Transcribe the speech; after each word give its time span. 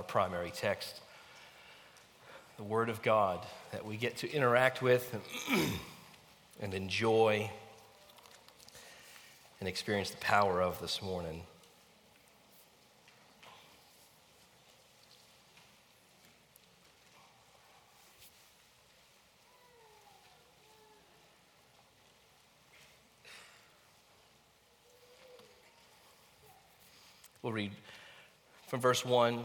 our 0.00 0.04
primary 0.04 0.50
text, 0.50 0.98
the 2.56 2.62
Word 2.62 2.88
of 2.88 3.02
God 3.02 3.44
that 3.70 3.84
we 3.84 3.98
get 3.98 4.16
to 4.16 4.32
interact 4.32 4.80
with 4.80 5.14
and, 6.58 6.72
enjoy 6.72 7.50
and 9.60 9.68
experience 9.68 10.08
the 10.08 10.16
power 10.16 10.62
of 10.62 10.80
this 10.80 11.02
morning. 11.02 11.42
We'll 27.42 27.52
read 27.52 27.72
from 28.66 28.80
verse 28.80 29.04
1 29.04 29.44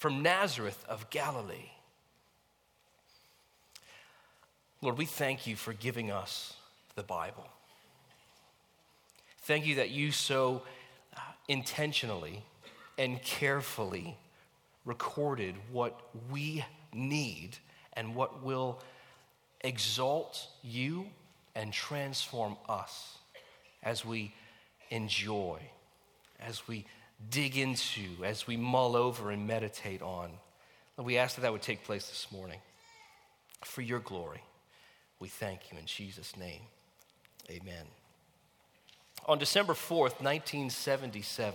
from 0.00 0.22
Nazareth 0.22 0.82
of 0.88 1.10
Galilee. 1.10 1.72
Lord, 4.80 4.96
we 4.96 5.04
thank 5.04 5.46
you 5.46 5.56
for 5.56 5.74
giving 5.74 6.10
us 6.10 6.54
the 6.94 7.02
Bible. 7.02 7.46
Thank 9.42 9.66
you 9.66 9.74
that 9.74 9.90
you 9.90 10.10
so 10.10 10.62
uh, 11.14 11.20
intentionally 11.48 12.42
and 12.96 13.22
carefully 13.22 14.16
recorded 14.86 15.54
what 15.70 16.00
we 16.30 16.64
need 16.94 17.58
and 17.92 18.14
what 18.14 18.42
will 18.42 18.80
exalt 19.60 20.46
you 20.62 21.04
and 21.54 21.74
transform 21.74 22.56
us 22.70 23.18
as 23.82 24.02
we 24.02 24.32
enjoy, 24.88 25.60
as 26.40 26.66
we 26.66 26.86
dig 27.28 27.56
into, 27.56 28.24
as 28.24 28.46
we 28.46 28.56
mull 28.56 28.96
over 28.96 29.30
and 29.30 29.46
meditate 29.46 30.02
on. 30.02 30.30
And 30.96 31.04
we 31.04 31.18
ask 31.18 31.36
that 31.36 31.42
that 31.42 31.52
would 31.52 31.62
take 31.62 31.84
place 31.84 32.08
this 32.08 32.28
morning 32.32 32.60
for 33.64 33.82
your 33.82 34.00
glory. 34.00 34.42
We 35.18 35.28
thank 35.28 35.70
you 35.70 35.78
in 35.78 35.86
Jesus' 35.86 36.36
name. 36.36 36.62
Amen. 37.50 37.84
On 39.26 39.38
December 39.38 39.74
4th, 39.74 40.22
1977, 40.22 41.54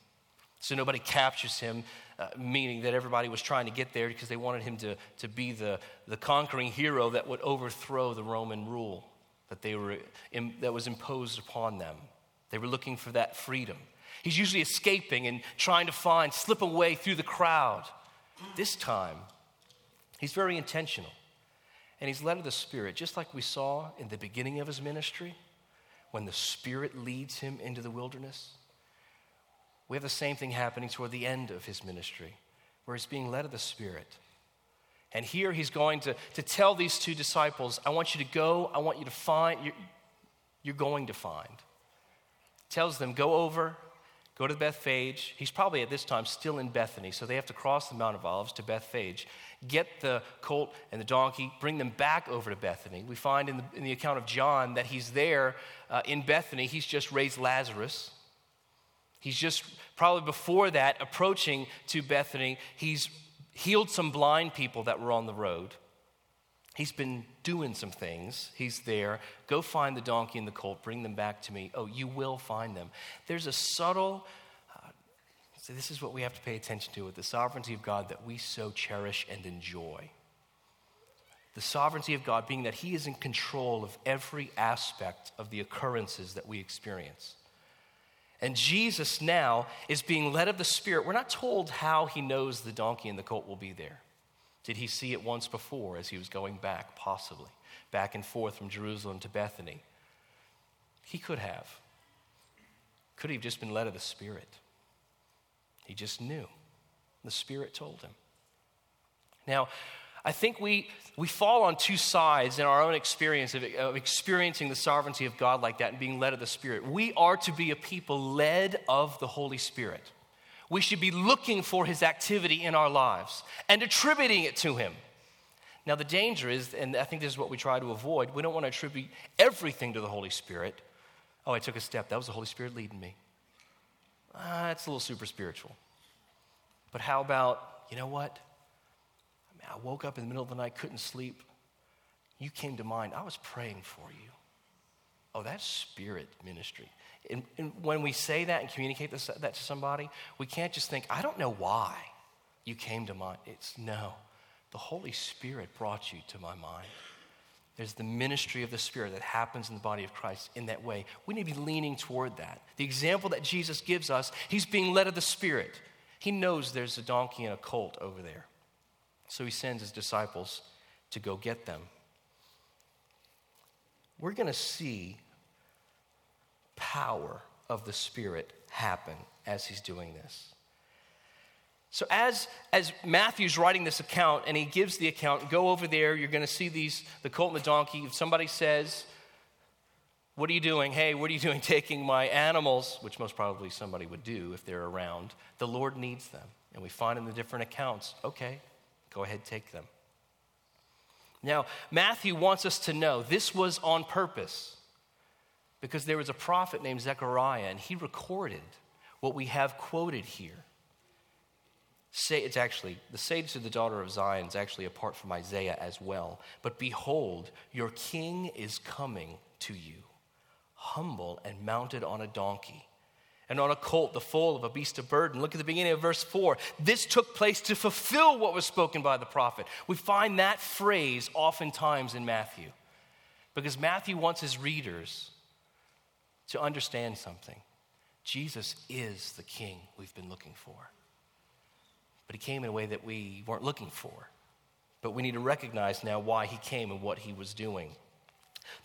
So 0.59 0.75
nobody 0.75 0.99
captures 0.99 1.59
him, 1.59 1.83
uh, 2.17 2.27
meaning 2.37 2.81
that 2.81 2.93
everybody 2.93 3.27
was 3.27 3.41
trying 3.41 3.65
to 3.65 3.71
get 3.71 3.93
there 3.93 4.07
because 4.07 4.29
they 4.29 4.37
wanted 4.37 4.63
him 4.63 4.77
to, 4.77 4.95
to 5.17 5.27
be 5.27 5.51
the, 5.51 5.79
the 6.07 6.17
conquering 6.17 6.71
hero 6.71 7.09
that 7.09 7.27
would 7.27 7.41
overthrow 7.41 8.13
the 8.13 8.23
Roman 8.23 8.65
rule 8.67 9.05
that, 9.49 9.61
they 9.61 9.75
were, 9.75 9.97
in, 10.31 10.53
that 10.61 10.73
was 10.73 10.87
imposed 10.87 11.39
upon 11.39 11.77
them. 11.77 11.95
They 12.51 12.57
were 12.57 12.67
looking 12.67 12.97
for 12.97 13.11
that 13.11 13.35
freedom. 13.35 13.77
He's 14.23 14.37
usually 14.37 14.61
escaping 14.61 15.27
and 15.27 15.41
trying 15.57 15.85
to 15.87 15.91
find, 15.91 16.33
slip 16.33 16.61
away 16.61 16.95
through 16.95 17.15
the 17.15 17.23
crowd. 17.23 17.83
This 18.55 18.75
time, 18.75 19.17
he's 20.19 20.33
very 20.33 20.57
intentional. 20.57 21.11
And 22.01 22.07
he's 22.07 22.23
led 22.23 22.37
of 22.37 22.43
the 22.43 22.51
Spirit, 22.51 22.95
just 22.95 23.17
like 23.17 23.33
we 23.33 23.41
saw 23.41 23.89
in 23.99 24.09
the 24.09 24.17
beginning 24.17 24.59
of 24.59 24.67
his 24.67 24.81
ministry 24.81 25.35
when 26.11 26.25
the 26.25 26.31
Spirit 26.31 26.97
leads 26.97 27.39
him 27.39 27.59
into 27.61 27.81
the 27.81 27.91
wilderness. 27.91 28.51
We 29.87 29.95
have 29.95 30.03
the 30.03 30.09
same 30.09 30.35
thing 30.35 30.51
happening 30.51 30.89
toward 30.89 31.11
the 31.11 31.25
end 31.25 31.51
of 31.51 31.65
his 31.65 31.83
ministry, 31.83 32.35
where 32.85 32.95
he's 32.95 33.05
being 33.05 33.29
led 33.29 33.45
of 33.45 33.51
the 33.51 33.59
Spirit. 33.59 34.17
And 35.11 35.25
here 35.25 35.51
he's 35.51 35.69
going 35.69 36.01
to, 36.01 36.15
to 36.33 36.41
tell 36.41 36.75
these 36.75 36.99
two 36.99 37.15
disciples, 37.15 37.79
I 37.85 37.91
want 37.91 38.15
you 38.15 38.23
to 38.23 38.31
go, 38.31 38.69
I 38.73 38.79
want 38.79 38.99
you 38.99 39.05
to 39.05 39.11
find, 39.11 39.63
you're, 39.63 39.73
you're 40.63 40.75
going 40.75 41.07
to 41.07 41.13
find. 41.13 41.47
Tells 42.69 42.97
them, 42.97 43.13
go 43.13 43.35
over, 43.35 43.77
go 44.37 44.47
to 44.47 44.55
Bethphage. 44.55 45.35
He's 45.37 45.51
probably 45.51 45.81
at 45.81 45.89
this 45.89 46.03
time 46.03 46.25
still 46.25 46.59
in 46.59 46.69
Bethany, 46.69 47.11
so 47.11 47.25
they 47.25 47.35
have 47.35 47.45
to 47.45 47.53
cross 47.53 47.87
the 47.89 47.95
Mount 47.95 48.15
of 48.15 48.25
Olives 48.25 48.51
to 48.53 48.63
Bethphage 48.63 49.27
get 49.67 49.87
the 50.01 50.21
colt 50.41 50.73
and 50.91 50.99
the 50.99 51.05
donkey, 51.05 51.51
bring 51.59 51.77
them 51.77 51.91
back 51.95 52.27
over 52.29 52.49
to 52.49 52.55
Bethany. 52.55 53.03
We 53.07 53.15
find 53.15 53.49
in 53.49 53.57
the, 53.57 53.63
in 53.75 53.83
the 53.83 53.91
account 53.91 54.17
of 54.17 54.25
John 54.25 54.75
that 54.75 54.85
he's 54.87 55.11
there 55.11 55.55
uh, 55.89 56.01
in 56.05 56.21
Bethany. 56.21 56.65
He's 56.65 56.85
just 56.85 57.11
raised 57.11 57.37
Lazarus. 57.37 58.11
He's 59.25 59.35
just 59.35 59.63
probably 59.95 60.23
before 60.23 60.69
that 60.69 61.01
approaching 61.01 61.65
to 61.87 62.03
Bethany. 62.03 62.59
He's 62.75 63.09
healed 63.53 63.89
some 63.89 64.11
blind 64.11 64.53
people 64.53 64.83
that 64.83 64.99
were 64.99 65.11
on 65.11 65.25
the 65.25 65.33
road. 65.33 65.73
He's 66.75 66.91
been 66.91 67.23
doing 67.41 67.73
some 67.73 67.89
things. 67.89 68.51
He's 68.53 68.81
there. 68.81 69.19
Go 69.47 69.63
find 69.63 69.97
the 69.97 70.01
donkey 70.01 70.37
and 70.37 70.47
the 70.47 70.51
colt, 70.51 70.83
bring 70.83 71.01
them 71.01 71.15
back 71.15 71.41
to 71.43 71.53
me. 71.53 71.71
Oh, 71.73 71.87
you 71.87 72.05
will 72.05 72.37
find 72.37 72.77
them. 72.77 72.91
There's 73.25 73.47
a 73.47 73.51
subtle 73.51 74.27
uh, 74.75 74.89
so, 75.59 75.73
this 75.73 75.89
is 75.89 76.03
what 76.03 76.13
we 76.13 76.21
have 76.21 76.35
to 76.35 76.41
pay 76.41 76.55
attention 76.55 76.93
to 76.93 77.05
with 77.05 77.15
the 77.15 77.23
sovereignty 77.23 77.73
of 77.73 77.81
God 77.81 78.09
that 78.09 78.27
we 78.27 78.37
so 78.37 78.69
cherish 78.69 79.25
and 79.27 79.43
enjoy. 79.47 80.11
The 81.55 81.61
sovereignty 81.61 82.13
of 82.13 82.23
God 82.23 82.45
being 82.45 82.61
that 82.61 82.75
He 82.75 82.93
is 82.93 83.07
in 83.07 83.15
control 83.15 83.83
of 83.83 83.97
every 84.05 84.51
aspect 84.55 85.31
of 85.39 85.49
the 85.49 85.61
occurrences 85.61 86.35
that 86.35 86.47
we 86.47 86.59
experience. 86.59 87.37
And 88.41 88.55
Jesus 88.55 89.21
now 89.21 89.67
is 89.87 90.01
being 90.01 90.33
led 90.33 90.47
of 90.47 90.57
the 90.57 90.63
Spirit. 90.63 91.05
We're 91.05 91.13
not 91.13 91.29
told 91.29 91.69
how 91.69 92.05
He 92.05 92.21
knows 92.21 92.61
the 92.61 92.71
donkey 92.71 93.09
and 93.09 93.17
the 93.17 93.23
colt 93.23 93.47
will 93.47 93.55
be 93.55 93.73
there. 93.73 93.99
Did 94.63 94.77
He 94.77 94.87
see 94.87 95.13
it 95.13 95.23
once 95.23 95.47
before 95.47 95.97
as 95.97 96.09
He 96.09 96.17
was 96.17 96.29
going 96.29 96.57
back, 96.57 96.95
possibly, 96.95 97.49
back 97.91 98.15
and 98.15 98.25
forth 98.25 98.57
from 98.57 98.69
Jerusalem 98.69 99.19
to 99.19 99.29
Bethany? 99.29 99.81
He 101.05 101.17
could 101.17 101.39
have. 101.39 101.67
Could 103.15 103.29
he 103.29 103.35
have 103.35 103.43
just 103.43 103.59
been 103.59 103.71
led 103.71 103.87
of 103.87 103.93
the 103.93 103.99
Spirit? 103.99 104.49
He 105.85 105.93
just 105.93 106.19
knew. 106.19 106.47
The 107.23 107.31
Spirit 107.31 107.73
told 107.73 108.01
him. 108.01 108.11
Now, 109.47 109.69
I 110.25 110.31
think 110.31 110.59
we, 110.59 110.89
we 111.15 111.27
fall 111.27 111.63
on 111.63 111.77
two 111.77 111.97
sides 111.97 112.57
in 112.57 112.65
our 112.65 112.81
own 112.81 112.95
experience 112.95 113.53
of, 113.53 113.63
of, 113.63 113.95
experiencing 113.95 114.69
the 114.69 114.75
sovereignty 114.75 115.25
of 115.25 115.37
God 115.37 115.61
like 115.61 115.77
that 115.77 115.91
and 115.91 115.99
being 115.99 116.19
led 116.19 116.33
of 116.33 116.39
the 116.39 116.47
Spirit. 116.47 116.85
We 116.85 117.13
are 117.13 117.37
to 117.37 117.53
be 117.53 117.69
a 117.69 117.75
people 117.75 118.33
led 118.33 118.81
of 118.89 119.17
the 119.19 119.27
Holy 119.27 119.59
Spirit. 119.59 120.01
We 120.67 120.81
should 120.81 120.99
be 120.99 121.11
looking 121.11 121.61
for 121.61 121.85
his 121.85 122.01
activity 122.01 122.63
in 122.63 122.73
our 122.73 122.89
lives 122.89 123.43
and 123.69 123.83
attributing 123.83 124.43
it 124.43 124.55
to 124.57 124.75
him. 124.75 124.93
Now, 125.85 125.93
the 125.93 126.03
danger 126.03 126.49
is, 126.49 126.73
and 126.73 126.95
I 126.95 127.03
think 127.03 127.21
this 127.21 127.31
is 127.31 127.37
what 127.37 127.51
we 127.51 127.57
try 127.57 127.79
to 127.79 127.91
avoid, 127.91 128.33
we 128.33 128.41
don't 128.41 128.55
want 128.55 128.63
to 128.63 128.69
attribute 128.69 129.09
everything 129.37 129.93
to 129.93 130.01
the 130.01 130.07
Holy 130.07 130.31
Spirit. 130.31 130.81
Oh, 131.45 131.51
I 131.51 131.59
took 131.59 131.75
a 131.75 131.79
step. 131.79 132.09
That 132.09 132.15
was 132.17 132.25
the 132.25 132.31
Holy 132.31 132.47
Spirit 132.47 132.75
leading 132.75 132.99
me. 132.99 133.13
Uh, 134.33 134.63
that's 134.63 134.87
a 134.87 134.89
little 134.89 134.99
super 134.99 135.27
spiritual. 135.27 135.75
But 136.91 137.01
how 137.01 137.21
about, 137.21 137.83
you 137.91 137.97
know 137.97 138.07
what? 138.07 138.39
I, 139.71 139.77
woke 139.83 140.05
up 140.05 140.17
in 140.17 140.23
the 140.23 140.27
middle 140.27 140.43
of 140.43 140.49
the 140.49 140.55
night, 140.55 140.75
couldn't 140.75 140.99
sleep. 140.99 141.41
You 142.39 142.49
came 142.49 142.77
to 142.77 142.83
mind. 142.83 143.13
I 143.13 143.23
was 143.23 143.37
praying 143.37 143.81
for 143.83 144.09
you. 144.11 144.29
Oh, 145.33 145.43
that's 145.43 145.65
spirit 145.65 146.29
ministry. 146.45 146.89
And, 147.29 147.43
and 147.57 147.71
when 147.81 148.01
we 148.01 148.11
say 148.11 148.45
that 148.45 148.61
and 148.61 148.69
communicate 148.69 149.11
this, 149.11 149.29
that 149.39 149.53
to 149.53 149.63
somebody, 149.63 150.09
we 150.37 150.45
can't 150.45 150.71
just 150.71 150.89
think, 150.89 151.05
I 151.09 151.21
don't 151.21 151.37
know 151.37 151.51
why 151.51 151.95
you 152.63 152.75
came 152.75 153.05
to 153.07 153.13
mind. 153.13 153.39
It's 153.45 153.77
no. 153.77 154.13
The 154.71 154.77
Holy 154.77 155.11
Spirit 155.11 155.69
brought 155.77 156.11
you 156.11 156.19
to 156.27 156.39
my 156.39 156.55
mind. 156.55 156.87
There's 157.77 157.93
the 157.93 158.03
ministry 158.03 158.63
of 158.63 158.71
the 158.71 158.77
Spirit 158.77 159.13
that 159.13 159.21
happens 159.21 159.69
in 159.69 159.75
the 159.75 159.81
body 159.81 160.05
of 160.05 160.13
Christ 160.13 160.49
in 160.55 160.67
that 160.67 160.83
way. 160.83 161.05
We 161.25 161.33
need 161.33 161.47
to 161.47 161.53
be 161.53 161.59
leaning 161.59 161.97
toward 161.97 162.37
that. 162.37 162.61
The 162.77 162.85
example 162.85 163.29
that 163.31 163.43
Jesus 163.43 163.81
gives 163.81 164.09
us, 164.09 164.31
he's 164.47 164.65
being 164.65 164.93
led 164.93 165.07
of 165.07 165.15
the 165.15 165.21
Spirit. 165.21 165.81
He 166.19 166.31
knows 166.31 166.71
there's 166.71 166.97
a 166.97 167.01
donkey 167.01 167.43
and 167.43 167.53
a 167.53 167.57
colt 167.57 167.97
over 167.99 168.21
there. 168.21 168.45
So 169.27 169.43
he 169.43 169.51
sends 169.51 169.81
his 169.81 169.91
disciples 169.91 170.61
to 171.11 171.19
go 171.19 171.37
get 171.37 171.65
them. 171.65 171.81
We're 174.19 174.31
going 174.31 174.47
to 174.47 174.53
see 174.53 175.17
power 176.75 177.41
of 177.69 177.85
the 177.85 177.93
Spirit 177.93 178.53
happen 178.69 179.15
as 179.45 179.65
he's 179.65 179.81
doing 179.81 180.13
this. 180.13 180.53
So 181.91 182.05
as, 182.09 182.47
as 182.73 182.91
Matthew's 183.05 183.57
writing 183.57 183.85
this 183.85 184.01
account 184.01 184.43
and 184.47 184.57
he 184.57 184.65
gives 184.65 184.97
the 184.97 185.07
account, 185.07 185.49
go 185.49 185.69
over 185.69 185.87
there, 185.87 186.13
you're 186.15 186.27
going 186.27 186.43
to 186.43 186.47
see 186.47 186.67
these, 186.67 187.03
the 187.21 187.29
colt 187.29 187.53
and 187.53 187.61
the 187.61 187.65
donkey. 187.65 187.99
If 187.99 188.13
somebody 188.13 188.47
says, 188.47 189.05
what 190.35 190.49
are 190.49 190.53
you 190.53 190.59
doing? 190.59 190.91
Hey, 190.91 191.13
what 191.13 191.29
are 191.29 191.33
you 191.33 191.39
doing 191.39 191.61
taking 191.61 192.05
my 192.05 192.25
animals? 192.25 192.97
Which 193.01 193.19
most 193.19 193.35
probably 193.35 193.69
somebody 193.69 194.05
would 194.05 194.23
do 194.23 194.51
if 194.53 194.65
they're 194.65 194.83
around. 194.83 195.33
The 195.57 195.67
Lord 195.67 195.95
needs 195.95 196.27
them. 196.27 196.47
And 196.73 196.83
we 196.83 196.89
find 196.89 197.17
in 197.17 197.23
the 197.23 197.31
different 197.31 197.63
accounts, 197.63 198.15
okay, 198.25 198.59
go 199.15 199.23
ahead, 199.23 199.43
take 199.43 199.71
them. 199.71 199.85
Now, 201.41 201.65
Matthew 201.89 202.35
wants 202.35 202.65
us 202.65 202.77
to 202.79 202.93
know 202.93 203.23
this 203.23 203.55
was 203.55 203.79
on 203.83 204.03
purpose 204.03 204.75
because 205.81 206.05
there 206.05 206.17
was 206.17 206.29
a 206.29 206.33
prophet 206.33 206.83
named 206.83 207.01
Zechariah 207.01 207.65
and 207.69 207.79
he 207.79 207.95
recorded 207.95 208.61
what 209.21 209.33
we 209.33 209.45
have 209.45 209.77
quoted 209.77 210.25
here 210.25 210.65
say 212.17 212.39
it's 212.39 212.55
actually 212.55 212.97
the 213.11 213.17
sage 213.17 213.51
to 213.51 213.59
the 213.59 213.69
daughter 213.69 213.99
of 213.99 214.09
Zion 214.09 214.47
is 214.47 214.55
actually 214.55 214.85
apart 214.85 215.17
from 215.17 215.33
Isaiah 215.33 215.77
as 215.81 215.99
well. 215.99 216.39
But 216.61 216.79
behold, 216.79 217.51
your 217.73 217.89
king 217.89 218.47
is 218.55 218.79
coming 218.79 219.37
to 219.59 219.73
you, 219.73 219.95
humble 220.75 221.41
and 221.43 221.65
mounted 221.65 222.05
on 222.05 222.21
a 222.21 222.27
donkey. 222.27 222.87
And 223.49 223.59
on 223.59 223.69
a 223.69 223.75
colt, 223.75 224.13
the 224.13 224.21
foal 224.21 224.55
of 224.55 224.63
a 224.63 224.69
beast 224.69 224.97
of 224.97 225.07
burden. 225.07 225.39
Look 225.39 225.53
at 225.53 225.59
the 225.59 225.63
beginning 225.63 225.93
of 225.93 226.01
verse 226.01 226.23
4. 226.23 226.57
This 226.79 227.05
took 227.05 227.35
place 227.35 227.61
to 227.61 227.75
fulfill 227.75 228.39
what 228.39 228.53
was 228.53 228.65
spoken 228.65 229.01
by 229.01 229.17
the 229.17 229.25
prophet. 229.25 229.67
We 229.87 229.95
find 229.95 230.39
that 230.39 230.59
phrase 230.59 231.29
oftentimes 231.33 232.15
in 232.15 232.25
Matthew 232.25 232.69
because 233.53 233.79
Matthew 233.79 234.17
wants 234.17 234.41
his 234.41 234.57
readers 234.57 235.29
to 236.49 236.61
understand 236.61 237.17
something. 237.17 237.55
Jesus 238.23 238.75
is 238.89 239.33
the 239.33 239.43
king 239.43 239.77
we've 239.97 240.13
been 240.15 240.29
looking 240.29 240.53
for 240.55 240.89
but 242.27 242.35
he 242.35 242.39
came 242.39 242.63
in 242.63 242.69
a 242.69 242.73
way 242.73 242.85
that 242.85 243.03
we 243.03 243.43
weren't 243.45 243.63
looking 243.63 243.89
for. 243.89 244.29
But 245.01 245.11
we 245.11 245.21
need 245.21 245.33
to 245.33 245.39
recognize 245.39 246.03
now 246.03 246.19
why 246.19 246.47
he 246.47 246.57
came 246.57 246.91
and 246.91 247.01
what 247.01 247.19
he 247.19 247.33
was 247.33 247.53
doing. 247.53 247.91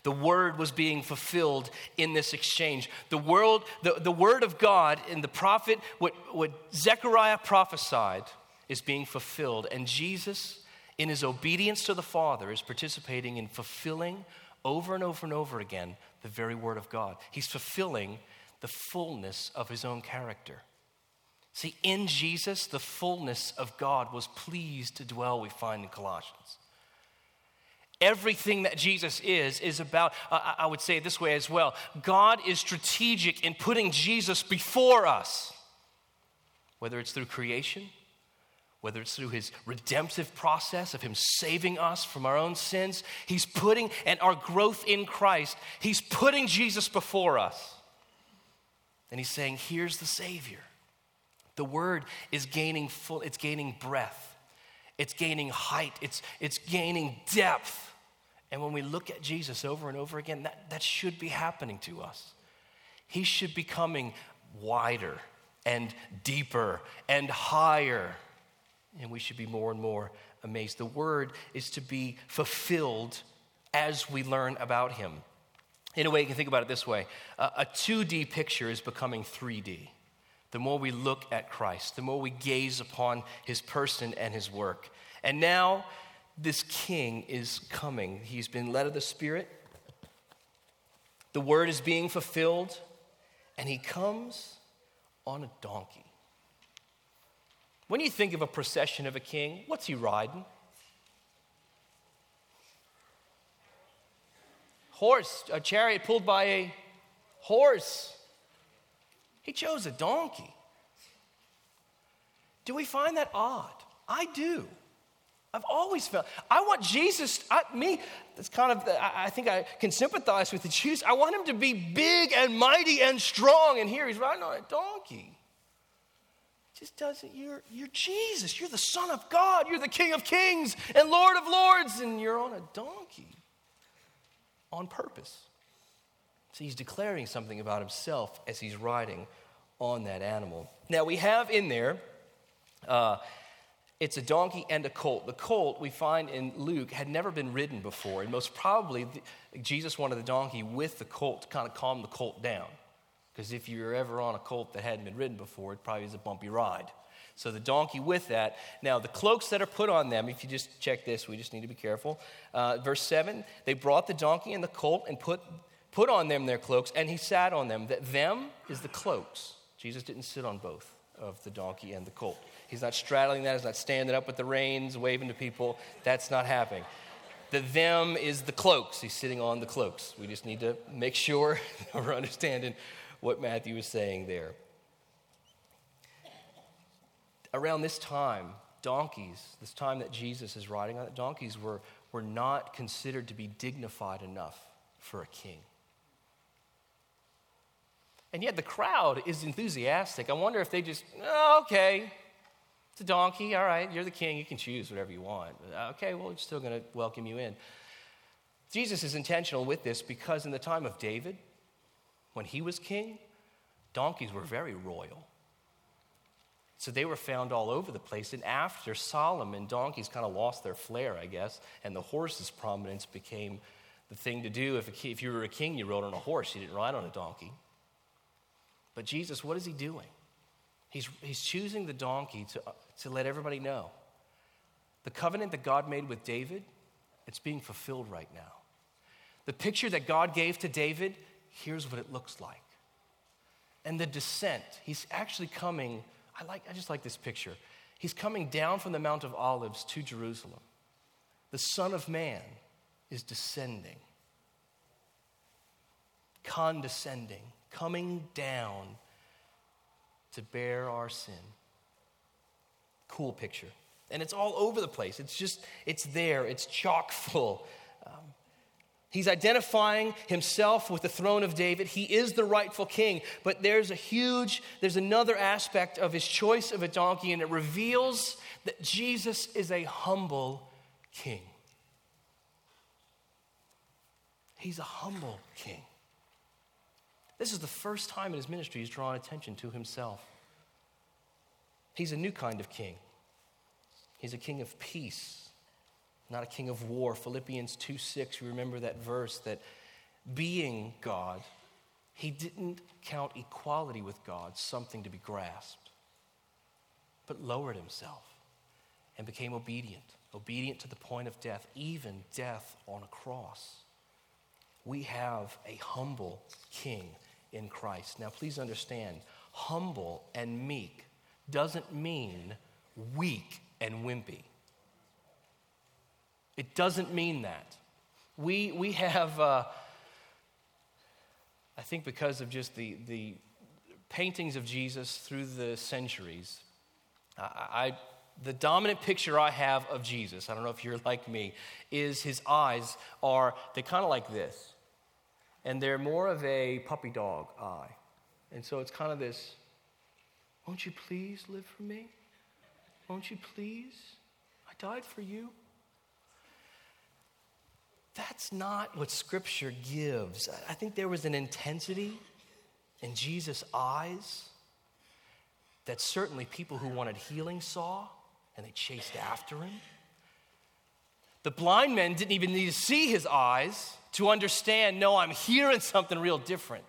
The 0.03 0.11
word 0.11 0.57
was 0.57 0.71
being 0.71 1.01
fulfilled 1.01 1.69
in 1.97 2.13
this 2.13 2.33
exchange. 2.33 2.89
The, 3.09 3.17
world, 3.17 3.63
the, 3.83 3.95
the 3.99 4.11
word 4.11 4.43
of 4.43 4.57
God 4.57 4.99
in 5.09 5.21
the 5.21 5.27
prophet, 5.27 5.79
what, 5.99 6.13
what 6.33 6.51
Zechariah 6.73 7.39
prophesied, 7.39 8.23
is 8.69 8.81
being 8.81 9.05
fulfilled. 9.05 9.67
And 9.71 9.87
Jesus, 9.87 10.63
in 10.97 11.09
his 11.09 11.23
obedience 11.23 11.83
to 11.85 11.93
the 11.93 12.01
Father, 12.01 12.51
is 12.51 12.61
participating 12.61 13.37
in 13.37 13.47
fulfilling 13.47 14.25
over 14.63 14.95
and 14.95 15.03
over 15.03 15.25
and 15.25 15.33
over 15.33 15.59
again 15.59 15.97
the 16.21 16.29
very 16.29 16.55
word 16.55 16.77
of 16.77 16.89
God. 16.89 17.17
He's 17.31 17.47
fulfilling 17.47 18.19
the 18.61 18.67
fullness 18.67 19.51
of 19.55 19.69
his 19.69 19.83
own 19.83 20.01
character. 20.01 20.61
See, 21.53 21.75
in 21.83 22.07
Jesus, 22.07 22.67
the 22.67 22.79
fullness 22.79 23.53
of 23.57 23.77
God 23.77 24.13
was 24.13 24.27
pleased 24.27 24.97
to 24.97 25.03
dwell, 25.03 25.41
we 25.41 25.49
find 25.49 25.83
in 25.83 25.89
Colossians. 25.89 26.57
Everything 28.01 28.63
that 28.63 28.77
Jesus 28.77 29.21
is, 29.21 29.59
is 29.59 29.79
about, 29.79 30.13
uh, 30.31 30.55
I 30.57 30.65
would 30.65 30.81
say 30.81 30.97
it 30.97 31.03
this 31.03 31.21
way 31.21 31.35
as 31.35 31.49
well 31.49 31.75
God 32.01 32.39
is 32.47 32.59
strategic 32.59 33.45
in 33.45 33.53
putting 33.53 33.91
Jesus 33.91 34.43
before 34.43 35.05
us, 35.05 35.53
whether 36.79 36.99
it's 36.99 37.11
through 37.11 37.25
creation, 37.25 37.89
whether 38.81 39.01
it's 39.01 39.15
through 39.15 39.29
his 39.29 39.51
redemptive 39.65 40.33
process 40.33 40.93
of 40.95 41.03
him 41.03 41.13
saving 41.15 41.77
us 41.77 42.03
from 42.03 42.25
our 42.25 42.35
own 42.35 42.55
sins, 42.55 43.03
he's 43.27 43.45
putting, 43.45 43.91
and 44.05 44.19
our 44.19 44.33
growth 44.35 44.83
in 44.87 45.05
Christ, 45.05 45.55
he's 45.79 46.01
putting 46.01 46.47
Jesus 46.47 46.89
before 46.89 47.37
us. 47.37 47.75
And 49.11 49.19
he's 49.19 49.29
saying, 49.29 49.57
Here's 49.57 49.97
the 49.97 50.05
Savior. 50.05 50.59
The 51.57 51.65
word 51.65 52.05
is 52.31 52.47
gaining 52.47 52.87
full, 52.87 53.21
it's 53.21 53.37
gaining 53.37 53.75
breadth, 53.79 54.35
it's 54.97 55.13
gaining 55.13 55.49
height, 55.49 55.93
it's, 56.01 56.23
it's 56.39 56.57
gaining 56.57 57.17
depth. 57.31 57.90
And 58.51 58.61
when 58.61 58.73
we 58.73 58.81
look 58.81 59.09
at 59.09 59.21
Jesus 59.21 59.63
over 59.63 59.89
and 59.89 59.97
over 59.97 60.17
again, 60.17 60.43
that, 60.43 60.69
that 60.69 60.83
should 60.83 61.17
be 61.19 61.29
happening 61.29 61.79
to 61.79 62.01
us. 62.01 62.33
He 63.07 63.23
should 63.23 63.53
be 63.53 63.63
coming 63.63 64.13
wider 64.61 65.17
and 65.65 65.93
deeper 66.23 66.81
and 67.07 67.29
higher. 67.29 68.15
And 69.01 69.09
we 69.09 69.19
should 69.19 69.37
be 69.37 69.45
more 69.45 69.71
and 69.71 69.79
more 69.79 70.11
amazed. 70.43 70.77
The 70.77 70.85
word 70.85 71.31
is 71.53 71.69
to 71.71 71.81
be 71.81 72.17
fulfilled 72.27 73.21
as 73.73 74.09
we 74.09 74.23
learn 74.23 74.57
about 74.59 74.93
him. 74.93 75.13
In 75.95 76.07
a 76.07 76.09
way, 76.09 76.21
you 76.21 76.27
can 76.27 76.35
think 76.35 76.47
about 76.47 76.63
it 76.63 76.67
this 76.67 76.87
way 76.87 77.07
a 77.37 77.65
2D 77.65 78.29
picture 78.29 78.69
is 78.69 78.81
becoming 78.81 79.23
3D 79.23 79.89
the 80.51 80.59
more 80.59 80.77
we 80.77 80.91
look 80.91 81.25
at 81.31 81.49
Christ, 81.49 81.95
the 81.95 82.01
more 82.01 82.19
we 82.19 82.29
gaze 82.29 82.79
upon 82.79 83.23
his 83.45 83.61
person 83.61 84.13
and 84.15 84.33
his 84.33 84.51
work. 84.51 84.89
And 85.23 85.39
now 85.39 85.85
this 86.41 86.63
king 86.63 87.23
is 87.23 87.59
coming. 87.69 88.21
He's 88.23 88.47
been 88.47 88.71
led 88.71 88.87
of 88.87 88.93
the 88.93 89.01
Spirit, 89.01 89.47
the 91.33 91.41
word 91.41 91.69
is 91.69 91.79
being 91.79 92.09
fulfilled, 92.09 92.77
and 93.57 93.69
he 93.69 93.77
comes 93.77 94.57
on 95.25 95.43
a 95.43 95.51
donkey. 95.61 96.03
When 97.87 98.01
you 98.01 98.09
think 98.09 98.33
of 98.33 98.41
a 98.41 98.47
procession 98.47 99.05
of 99.05 99.15
a 99.15 99.19
king, 99.19 99.63
what's 99.67 99.85
he 99.85 99.95
riding? 99.95 100.45
Horse, 104.91 105.43
a 105.51 105.59
chariot 105.59 106.03
pulled 106.03 106.25
by 106.25 106.43
a 106.43 106.73
horse. 107.39 108.15
He 109.41 109.51
chose 109.51 109.85
a 109.85 109.91
donkey. 109.91 110.53
Do 112.65 112.75
we 112.75 112.85
find 112.85 113.17
that 113.17 113.31
odd? 113.33 113.73
I 114.07 114.25
do. 114.33 114.67
I've 115.53 115.65
always 115.69 116.07
felt, 116.07 116.25
I 116.49 116.61
want 116.61 116.81
Jesus, 116.81 117.43
I, 117.51 117.63
me, 117.75 117.99
that's 118.35 118.47
kind 118.47 118.71
of, 118.71 118.87
I, 118.87 119.25
I 119.25 119.29
think 119.29 119.49
I 119.49 119.65
can 119.79 119.91
sympathize 119.91 120.53
with 120.53 120.63
the 120.63 120.69
Jews. 120.69 121.03
I 121.05 121.13
want 121.13 121.35
him 121.35 121.45
to 121.47 121.53
be 121.53 121.73
big 121.73 122.31
and 122.33 122.57
mighty 122.57 123.01
and 123.01 123.21
strong. 123.21 123.79
And 123.79 123.89
here 123.89 124.07
he's 124.07 124.17
riding 124.17 124.43
on 124.43 124.55
a 124.55 124.61
donkey. 124.69 125.37
just 126.79 126.95
doesn't, 126.95 127.35
you're, 127.35 127.63
you're 127.69 127.89
Jesus. 127.91 128.59
You're 128.59 128.69
the 128.69 128.77
Son 128.77 129.11
of 129.11 129.29
God. 129.29 129.67
You're 129.69 129.79
the 129.79 129.89
King 129.89 130.13
of 130.13 130.23
Kings 130.23 130.77
and 130.95 131.09
Lord 131.09 131.35
of 131.35 131.45
Lords. 131.47 131.99
And 131.99 132.21
you're 132.21 132.39
on 132.39 132.53
a 132.53 132.61
donkey 132.73 133.35
on 134.71 134.87
purpose. 134.87 135.37
So 136.53 136.63
he's 136.63 136.75
declaring 136.75 137.25
something 137.25 137.59
about 137.59 137.81
himself 137.81 138.39
as 138.47 138.59
he's 138.59 138.77
riding 138.77 139.27
on 139.79 140.05
that 140.05 140.21
animal. 140.21 140.71
Now 140.89 141.03
we 141.03 141.17
have 141.17 141.49
in 141.49 141.67
there, 141.67 141.97
uh, 142.87 143.17
it's 144.01 144.17
a 144.17 144.21
donkey 144.21 144.65
and 144.67 144.83
a 144.83 144.89
colt. 144.89 145.27
The 145.27 145.33
colt 145.33 145.79
we 145.79 145.91
find 145.91 146.27
in 146.27 146.53
Luke 146.57 146.89
had 146.89 147.07
never 147.07 147.29
been 147.29 147.53
ridden 147.53 147.81
before, 147.81 148.23
and 148.23 148.31
most 148.31 148.55
probably 148.55 149.05
Jesus 149.61 149.95
wanted 149.99 150.15
the 150.15 150.23
donkey 150.23 150.63
with 150.63 150.97
the 150.97 151.05
colt 151.05 151.43
to 151.43 151.47
kind 151.49 151.67
of 151.67 151.75
calm 151.75 152.01
the 152.01 152.07
colt 152.07 152.41
down. 152.41 152.65
Because 153.31 153.53
if 153.53 153.69
you're 153.69 153.93
ever 153.93 154.19
on 154.19 154.33
a 154.33 154.39
colt 154.39 154.73
that 154.73 154.81
hadn't 154.81 155.05
been 155.05 155.15
ridden 155.15 155.37
before, 155.37 155.73
it 155.73 155.83
probably 155.83 156.05
is 156.05 156.15
a 156.15 156.17
bumpy 156.17 156.49
ride. 156.49 156.87
So 157.35 157.51
the 157.51 157.59
donkey 157.59 157.99
with 157.99 158.27
that. 158.29 158.57
Now, 158.81 158.97
the 158.97 159.07
cloaks 159.07 159.49
that 159.49 159.61
are 159.61 159.67
put 159.67 159.87
on 159.87 160.09
them, 160.09 160.29
if 160.29 160.43
you 160.43 160.49
just 160.49 160.79
check 160.79 161.05
this, 161.05 161.27
we 161.27 161.37
just 161.37 161.53
need 161.53 161.61
to 161.61 161.67
be 161.67 161.75
careful. 161.75 162.19
Uh, 162.55 162.79
verse 162.79 163.01
7 163.03 163.43
they 163.65 163.75
brought 163.75 164.07
the 164.07 164.15
donkey 164.15 164.53
and 164.53 164.63
the 164.63 164.67
colt 164.67 165.05
and 165.07 165.19
put 165.19 165.41
put 165.91 166.09
on 166.09 166.27
them 166.27 166.47
their 166.47 166.57
cloaks, 166.57 166.91
and 166.95 167.07
he 167.07 167.17
sat 167.17 167.53
on 167.53 167.67
them. 167.67 167.85
That 167.85 168.11
them 168.11 168.45
is 168.67 168.81
the 168.81 168.87
cloaks. 168.87 169.53
Jesus 169.77 170.01
didn't 170.01 170.23
sit 170.23 170.43
on 170.43 170.57
both 170.57 170.91
of 171.21 171.41
the 171.43 171.51
donkey 171.51 171.93
and 171.93 172.05
the 172.05 172.11
colt. 172.11 172.43
He's 172.71 172.81
not 172.81 172.93
straddling 172.93 173.43
that, 173.43 173.57
he's 173.57 173.65
not 173.65 173.75
standing 173.75 174.15
up 174.15 174.27
with 174.27 174.37
the 174.37 174.45
reins, 174.45 174.97
waving 174.97 175.27
to 175.27 175.33
people. 175.33 175.77
That's 176.05 176.31
not 176.31 176.45
happening. 176.45 176.85
The 177.49 177.59
them 177.59 178.15
is 178.15 178.43
the 178.43 178.53
cloaks. 178.53 179.01
He's 179.01 179.11
sitting 179.11 179.41
on 179.41 179.59
the 179.59 179.65
cloaks. 179.65 180.13
We 180.17 180.25
just 180.25 180.45
need 180.45 180.61
to 180.61 180.77
make 180.89 181.13
sure 181.13 181.59
we're 181.93 182.15
understanding 182.15 182.73
what 183.19 183.41
Matthew 183.41 183.75
is 183.75 183.85
saying 183.85 184.27
there. 184.27 184.53
Around 187.53 187.81
this 187.81 187.99
time, 187.99 188.51
donkeys, 188.81 189.57
this 189.59 189.73
time 189.73 189.99
that 189.99 190.13
Jesus 190.13 190.55
is 190.55 190.69
riding 190.69 190.97
on 190.97 191.09
donkeys 191.13 191.61
were, 191.61 191.81
were 192.13 192.21
not 192.21 192.73
considered 192.73 193.27
to 193.27 193.33
be 193.33 193.47
dignified 193.47 194.21
enough 194.21 194.57
for 194.97 195.21
a 195.21 195.27
king. 195.27 195.59
And 198.31 198.41
yet 198.41 198.55
the 198.55 198.61
crowd 198.61 199.23
is 199.25 199.43
enthusiastic. 199.43 200.29
I 200.29 200.33
wonder 200.33 200.61
if 200.61 200.71
they 200.71 200.81
just, 200.81 201.03
oh, 201.21 201.63
okay, 201.63 202.13
a 203.01 203.03
donkey, 203.03 203.55
all 203.55 203.65
right, 203.65 203.91
you're 203.91 204.03
the 204.03 204.11
king, 204.11 204.37
you 204.37 204.45
can 204.45 204.57
choose 204.57 204.89
whatever 204.89 205.11
you 205.11 205.21
want. 205.21 205.55
Okay, 205.91 206.13
well, 206.13 206.29
we're 206.29 206.37
still 206.37 206.59
going 206.59 206.79
to 206.79 206.85
welcome 206.93 207.25
you 207.25 207.37
in. 207.37 207.55
Jesus 208.71 209.03
is 209.03 209.15
intentional 209.15 209.65
with 209.65 209.83
this 209.83 210.01
because 210.01 210.45
in 210.45 210.51
the 210.51 210.59
time 210.59 210.85
of 210.85 210.97
David, 210.97 211.35
when 212.33 212.45
he 212.45 212.61
was 212.61 212.79
king, 212.79 213.17
donkeys 213.93 214.31
were 214.31 214.41
very 214.41 214.73
royal. 214.73 215.27
So 216.77 216.89
they 216.89 217.05
were 217.05 217.15
found 217.15 217.51
all 217.51 217.69
over 217.69 217.91
the 217.91 217.99
place. 217.99 218.33
And 218.33 218.43
after 218.43 218.95
Solomon, 218.95 219.67
donkeys 219.67 220.07
kind 220.07 220.25
of 220.25 220.33
lost 220.33 220.63
their 220.63 220.73
flair, 220.73 221.15
I 221.15 221.25
guess, 221.25 221.59
and 221.83 221.95
the 221.95 222.01
horse's 222.01 222.49
prominence 222.49 223.05
became 223.05 223.59
the 224.09 224.15
thing 224.15 224.43
to 224.43 224.49
do. 224.49 224.77
If, 224.77 224.87
a, 224.87 225.09
if 225.09 225.21
you 225.21 225.31
were 225.31 225.43
a 225.43 225.47
king, 225.49 225.77
you 225.77 225.85
rode 225.85 226.03
on 226.03 226.13
a 226.13 226.17
horse, 226.17 226.55
you 226.55 226.61
didn't 226.61 226.75
ride 226.75 226.95
on 226.95 227.05
a 227.05 227.11
donkey. 227.11 227.51
But 228.95 229.05
Jesus, 229.05 229.43
what 229.43 229.57
is 229.57 229.65
he 229.65 229.73
doing? 229.73 230.07
He's, 230.91 231.09
he's 231.21 231.41
choosing 231.41 231.87
the 231.87 231.93
donkey 231.93 232.45
to, 232.53 232.61
to 233.01 233.09
let 233.09 233.25
everybody 233.25 233.59
know 233.59 233.89
the 235.03 235.09
covenant 235.09 235.51
that 235.51 235.63
God 235.63 235.89
made 235.89 236.07
with 236.07 236.23
David, 236.23 236.63
it's 237.27 237.39
being 237.39 237.59
fulfilled 237.59 238.11
right 238.11 238.29
now. 238.33 238.53
The 239.45 239.53
picture 239.53 239.89
that 239.89 240.07
God 240.07 240.33
gave 240.33 240.59
to 240.59 240.67
David, 240.67 241.15
here's 241.49 241.89
what 241.91 241.99
it 241.99 242.11
looks 242.11 242.39
like. 242.39 242.61
And 243.83 243.99
the 243.99 244.05
descent, 244.05 244.63
he's 244.83 245.07
actually 245.09 245.47
coming, 245.47 246.03
I, 246.39 246.43
like, 246.43 246.63
I 246.69 246.73
just 246.73 246.89
like 246.89 247.01
this 247.01 247.17
picture. 247.17 247.53
He's 247.97 248.13
coming 248.13 248.49
down 248.49 248.79
from 248.79 248.91
the 248.91 248.99
Mount 248.99 249.23
of 249.23 249.33
Olives 249.33 249.83
to 249.85 250.03
Jerusalem. 250.03 250.59
The 251.49 251.57
Son 251.57 251.93
of 251.93 252.07
Man 252.07 252.41
is 253.09 253.23
descending, 253.23 253.97
condescending, 256.43 257.41
coming 257.71 258.27
down 258.35 258.87
to 260.33 260.41
bear 260.41 260.89
our 260.89 261.09
sin. 261.09 261.33
Cool 263.07 263.33
picture. 263.33 263.67
And 264.09 264.21
it's 264.21 264.33
all 264.33 264.53
over 264.57 264.81
the 264.81 264.87
place. 264.87 265.19
It's 265.19 265.35
just, 265.37 265.65
it's 265.85 266.05
there. 266.05 266.45
It's 266.45 266.65
chock 266.65 267.11
full. 267.11 267.65
Um, 268.05 268.33
he's 269.09 269.27
identifying 269.27 270.13
himself 270.27 270.89
with 270.89 271.01
the 271.01 271.09
throne 271.09 271.43
of 271.43 271.55
David. 271.55 271.87
He 271.87 272.03
is 272.03 272.33
the 272.33 272.43
rightful 272.43 272.85
king. 272.85 273.21
But 273.43 273.61
there's 273.63 273.91
a 273.91 273.95
huge, 273.95 274.63
there's 274.81 274.97
another 274.97 275.37
aspect 275.37 275.97
of 275.97 276.13
his 276.13 276.27
choice 276.27 276.71
of 276.71 276.83
a 276.83 276.87
donkey, 276.87 277.31
and 277.31 277.41
it 277.41 277.49
reveals 277.49 278.37
that 278.65 278.81
Jesus 278.81 279.47
is 279.55 279.71
a 279.71 279.83
humble 279.83 280.69
king. 281.13 281.41
He's 284.57 284.77
a 284.77 284.83
humble 284.83 285.39
king. 285.55 285.81
This 287.41 287.53
is 287.53 287.57
the 287.57 287.65
first 287.65 288.07
time 288.07 288.33
in 288.33 288.37
his 288.37 288.47
ministry 288.47 288.81
he's 288.81 288.89
drawn 288.91 289.15
attention 289.15 289.55
to 289.55 289.71
himself. 289.71 290.23
He's 291.95 292.11
a 292.11 292.15
new 292.15 292.31
kind 292.31 292.59
of 292.59 292.69
king. 292.69 292.93
He's 294.19 294.35
a 294.35 294.37
king 294.37 294.61
of 294.61 294.77
peace, 294.77 295.49
not 296.29 296.43
a 296.43 296.45
king 296.45 296.69
of 296.69 296.87
war. 296.87 297.15
Philippians 297.15 297.77
2 297.77 297.97
6, 297.97 298.41
you 298.41 298.47
remember 298.47 298.79
that 298.81 299.03
verse 299.03 299.39
that 299.39 299.59
being 300.35 300.93
God, 301.01 301.41
he 302.13 302.29
didn't 302.29 302.79
count 303.01 303.31
equality 303.35 304.03
with 304.03 304.23
God 304.23 304.55
something 304.55 305.01
to 305.01 305.09
be 305.09 305.19
grasped, 305.25 305.89
but 307.25 307.41
lowered 307.41 307.75
himself 307.75 308.21
and 309.17 309.25
became 309.25 309.55
obedient, 309.55 310.13
obedient 310.35 310.77
to 310.81 310.87
the 310.87 310.95
point 310.95 311.27
of 311.27 311.39
death, 311.39 311.65
even 311.73 312.21
death 312.35 312.77
on 312.85 313.01
a 313.01 313.07
cross. 313.07 313.77
We 314.85 315.01
have 315.03 315.57
a 315.67 315.77
humble 315.77 316.43
king 316.71 317.09
in 317.51 317.69
Christ. 317.69 318.19
Now, 318.19 318.29
please 318.29 318.57
understand 318.57 319.17
humble 319.51 320.23
and 320.33 320.67
meek 320.67 321.05
doesn't 321.49 321.93
mean 321.93 322.55
weak 323.15 323.61
and 323.79 324.05
wimpy. 324.05 324.43
It 326.57 326.75
doesn't 326.75 327.13
mean 327.13 327.41
that. 327.41 327.75
We, 328.37 328.71
we 328.71 328.93
have, 328.93 329.39
uh, 329.39 329.65
I 331.77 331.81
think, 331.81 332.03
because 332.03 332.41
of 332.41 332.49
just 332.49 332.75
the, 332.75 332.97
the 333.07 333.35
paintings 334.09 334.55
of 334.55 334.65
Jesus 334.65 335.17
through 335.17 335.45
the 335.45 335.75
centuries, 335.77 336.59
I, 337.37 337.41
I, 337.43 337.97
the 338.43 338.53
dominant 338.53 339.01
picture 339.01 339.39
I 339.39 339.49
have 339.49 339.85
of 339.87 340.03
Jesus, 340.03 340.49
I 340.49 340.53
don't 340.53 340.63
know 340.63 340.69
if 340.69 340.83
you're 340.83 340.99
like 341.05 341.27
me, 341.27 341.53
is 341.91 342.21
his 342.21 342.41
eyes 342.47 342.97
are, 343.21 343.55
they 343.75 343.81
kind 343.81 344.03
of 344.03 344.09
like 344.09 344.31
this 344.31 344.73
and 345.65 345.81
they're 345.81 345.97
more 345.97 346.27
of 346.27 346.43
a 346.43 346.79
puppy 346.79 347.09
dog 347.09 347.47
eye. 347.59 347.89
And 348.51 348.63
so 348.63 348.79
it's 348.79 348.91
kind 348.91 349.11
of 349.11 349.19
this 349.19 349.55
won't 350.67 350.85
you 350.85 350.91
please 351.07 351.43
live 351.49 351.65
for 351.65 351.83
me? 351.83 352.07
Won't 353.07 353.31
you 353.31 353.37
please? 353.55 353.93
I 354.69 354.73
died 354.79 355.03
for 355.03 355.21
you. 355.21 355.49
That's 358.13 358.51
not 358.51 358.95
what 358.97 359.09
Scripture 359.09 359.73
gives. 359.91 360.49
I 360.69 360.73
think 360.73 360.95
there 360.95 361.07
was 361.07 361.25
an 361.25 361.33
intensity 361.33 362.19
in 363.01 363.15
Jesus' 363.15 363.63
eyes 363.73 364.49
that 365.85 365.99
certainly 365.99 366.45
people 366.45 366.77
who 366.77 366.89
wanted 366.89 367.17
healing 367.17 367.61
saw, 367.61 368.07
and 368.55 368.65
they 368.65 368.71
chased 368.71 369.15
after 369.15 369.55
him. 369.57 369.71
The 371.43 371.51
blind 371.51 371.95
men 371.95 372.13
didn't 372.13 372.33
even 372.33 372.53
need 372.53 372.67
to 372.67 372.71
see 372.71 373.09
his 373.09 373.25
eyes 373.25 373.95
to 374.13 374.29
understand 374.29 374.99
no, 374.99 375.15
I'm 375.15 375.31
hearing 375.31 375.79
something 375.79 376.19
real 376.19 376.37
different. 376.37 376.85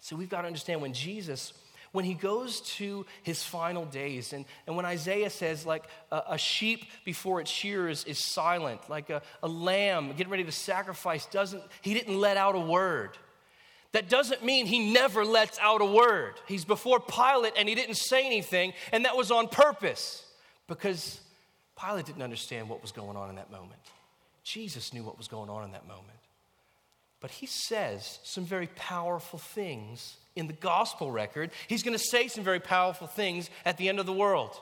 So 0.00 0.16
we've 0.16 0.28
got 0.28 0.42
to 0.42 0.46
understand 0.46 0.80
when 0.80 0.92
Jesus, 0.92 1.52
when 1.92 2.04
he 2.04 2.14
goes 2.14 2.60
to 2.76 3.06
his 3.22 3.42
final 3.42 3.84
days, 3.86 4.32
and, 4.32 4.44
and 4.66 4.76
when 4.76 4.84
Isaiah 4.84 5.30
says, 5.30 5.64
like 5.64 5.84
a, 6.12 6.22
a 6.30 6.38
sheep 6.38 6.84
before 7.04 7.40
its 7.40 7.50
shears 7.50 8.04
is 8.04 8.18
silent, 8.18 8.88
like 8.90 9.10
a, 9.10 9.22
a 9.42 9.48
lamb 9.48 10.12
getting 10.16 10.30
ready 10.30 10.44
to 10.44 10.52
sacrifice, 10.52 11.26
doesn't, 11.26 11.62
he 11.80 11.94
didn't 11.94 12.18
let 12.18 12.36
out 12.36 12.54
a 12.54 12.60
word. 12.60 13.16
That 13.92 14.08
doesn't 14.08 14.44
mean 14.44 14.66
he 14.66 14.92
never 14.92 15.24
lets 15.24 15.58
out 15.58 15.80
a 15.80 15.86
word. 15.86 16.34
He's 16.46 16.64
before 16.64 17.00
Pilate 17.00 17.54
and 17.56 17.68
he 17.68 17.74
didn't 17.74 17.96
say 17.96 18.26
anything, 18.26 18.72
and 18.92 19.04
that 19.04 19.16
was 19.16 19.30
on 19.30 19.48
purpose 19.48 20.24
because 20.66 21.20
Pilate 21.80 22.06
didn't 22.06 22.22
understand 22.22 22.68
what 22.68 22.82
was 22.82 22.92
going 22.92 23.16
on 23.16 23.30
in 23.30 23.36
that 23.36 23.50
moment. 23.50 23.80
Jesus 24.44 24.92
knew 24.92 25.02
what 25.02 25.18
was 25.18 25.28
going 25.28 25.50
on 25.50 25.64
in 25.64 25.72
that 25.72 25.86
moment. 25.86 26.18
But 27.20 27.30
he 27.30 27.46
says 27.46 28.18
some 28.22 28.44
very 28.44 28.66
powerful 28.66 29.38
things 29.38 30.16
in 30.36 30.46
the 30.46 30.52
gospel 30.52 31.10
record. 31.10 31.50
He's 31.68 31.82
going 31.82 31.96
to 31.96 32.04
say 32.04 32.28
some 32.28 32.44
very 32.44 32.60
powerful 32.60 33.06
things 33.06 33.48
at 33.64 33.78
the 33.78 33.88
end 33.88 33.98
of 33.98 34.06
the 34.06 34.12
world. 34.12 34.54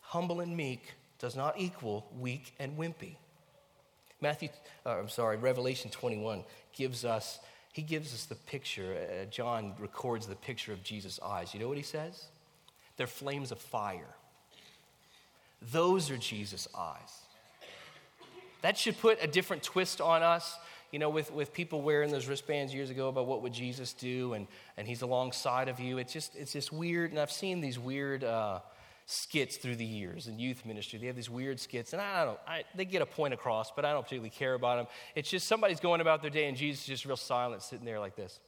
Humble 0.00 0.40
and 0.40 0.56
meek 0.56 0.92
does 1.18 1.34
not 1.34 1.58
equal 1.58 2.06
weak 2.18 2.54
and 2.58 2.78
wimpy. 2.78 3.16
Matthew, 4.20 4.50
uh, 4.86 4.90
I'm 4.90 5.08
sorry, 5.08 5.36
Revelation 5.36 5.90
21 5.90 6.44
gives 6.72 7.04
us, 7.04 7.40
he 7.72 7.82
gives 7.82 8.14
us 8.14 8.26
the 8.26 8.36
picture. 8.36 8.96
Uh, 8.96 9.24
John 9.24 9.74
records 9.80 10.28
the 10.28 10.36
picture 10.36 10.72
of 10.72 10.84
Jesus' 10.84 11.18
eyes. 11.20 11.52
You 11.52 11.60
know 11.60 11.68
what 11.68 11.76
he 11.76 11.82
says? 11.82 12.26
They're 12.96 13.08
flames 13.08 13.50
of 13.50 13.58
fire. 13.58 14.14
Those 15.70 16.10
are 16.10 16.16
Jesus' 16.16 16.66
eyes. 16.76 17.20
That 18.62 18.78
should 18.78 18.98
put 18.98 19.18
a 19.22 19.26
different 19.26 19.62
twist 19.62 20.00
on 20.00 20.22
us. 20.22 20.56
You 20.90 20.98
know, 20.98 21.08
with, 21.08 21.32
with 21.32 21.54
people 21.54 21.80
wearing 21.80 22.10
those 22.10 22.26
wristbands 22.26 22.74
years 22.74 22.90
ago 22.90 23.08
about 23.08 23.26
what 23.26 23.40
would 23.40 23.54
Jesus 23.54 23.94
do, 23.94 24.34
and, 24.34 24.46
and 24.76 24.86
he's 24.86 25.00
alongside 25.00 25.68
of 25.68 25.80
you. 25.80 25.96
It's 25.96 26.12
just, 26.12 26.36
it's 26.36 26.52
just 26.52 26.70
weird. 26.70 27.12
And 27.12 27.18
I've 27.18 27.32
seen 27.32 27.62
these 27.62 27.78
weird 27.78 28.24
uh, 28.24 28.60
skits 29.06 29.56
through 29.56 29.76
the 29.76 29.84
years 29.84 30.26
in 30.26 30.38
youth 30.38 30.66
ministry. 30.66 30.98
They 30.98 31.06
have 31.06 31.16
these 31.16 31.30
weird 31.30 31.58
skits, 31.60 31.92
and 31.92 32.02
I 32.02 32.24
don't 32.24 32.38
I, 32.46 32.64
they 32.74 32.84
get 32.84 33.02
a 33.02 33.06
point 33.06 33.34
across, 33.34 33.70
but 33.70 33.84
I 33.84 33.92
don't 33.92 34.02
particularly 34.02 34.30
care 34.30 34.54
about 34.54 34.76
them. 34.76 34.86
It's 35.14 35.30
just 35.30 35.48
somebody's 35.48 35.80
going 35.80 36.00
about 36.00 36.20
their 36.20 36.30
day, 36.30 36.46
and 36.46 36.56
Jesus 36.56 36.82
is 36.82 36.88
just 36.88 37.04
real 37.06 37.16
silent, 37.16 37.62
sitting 37.62 37.86
there 37.86 38.00
like 38.00 38.14
this. 38.14 38.38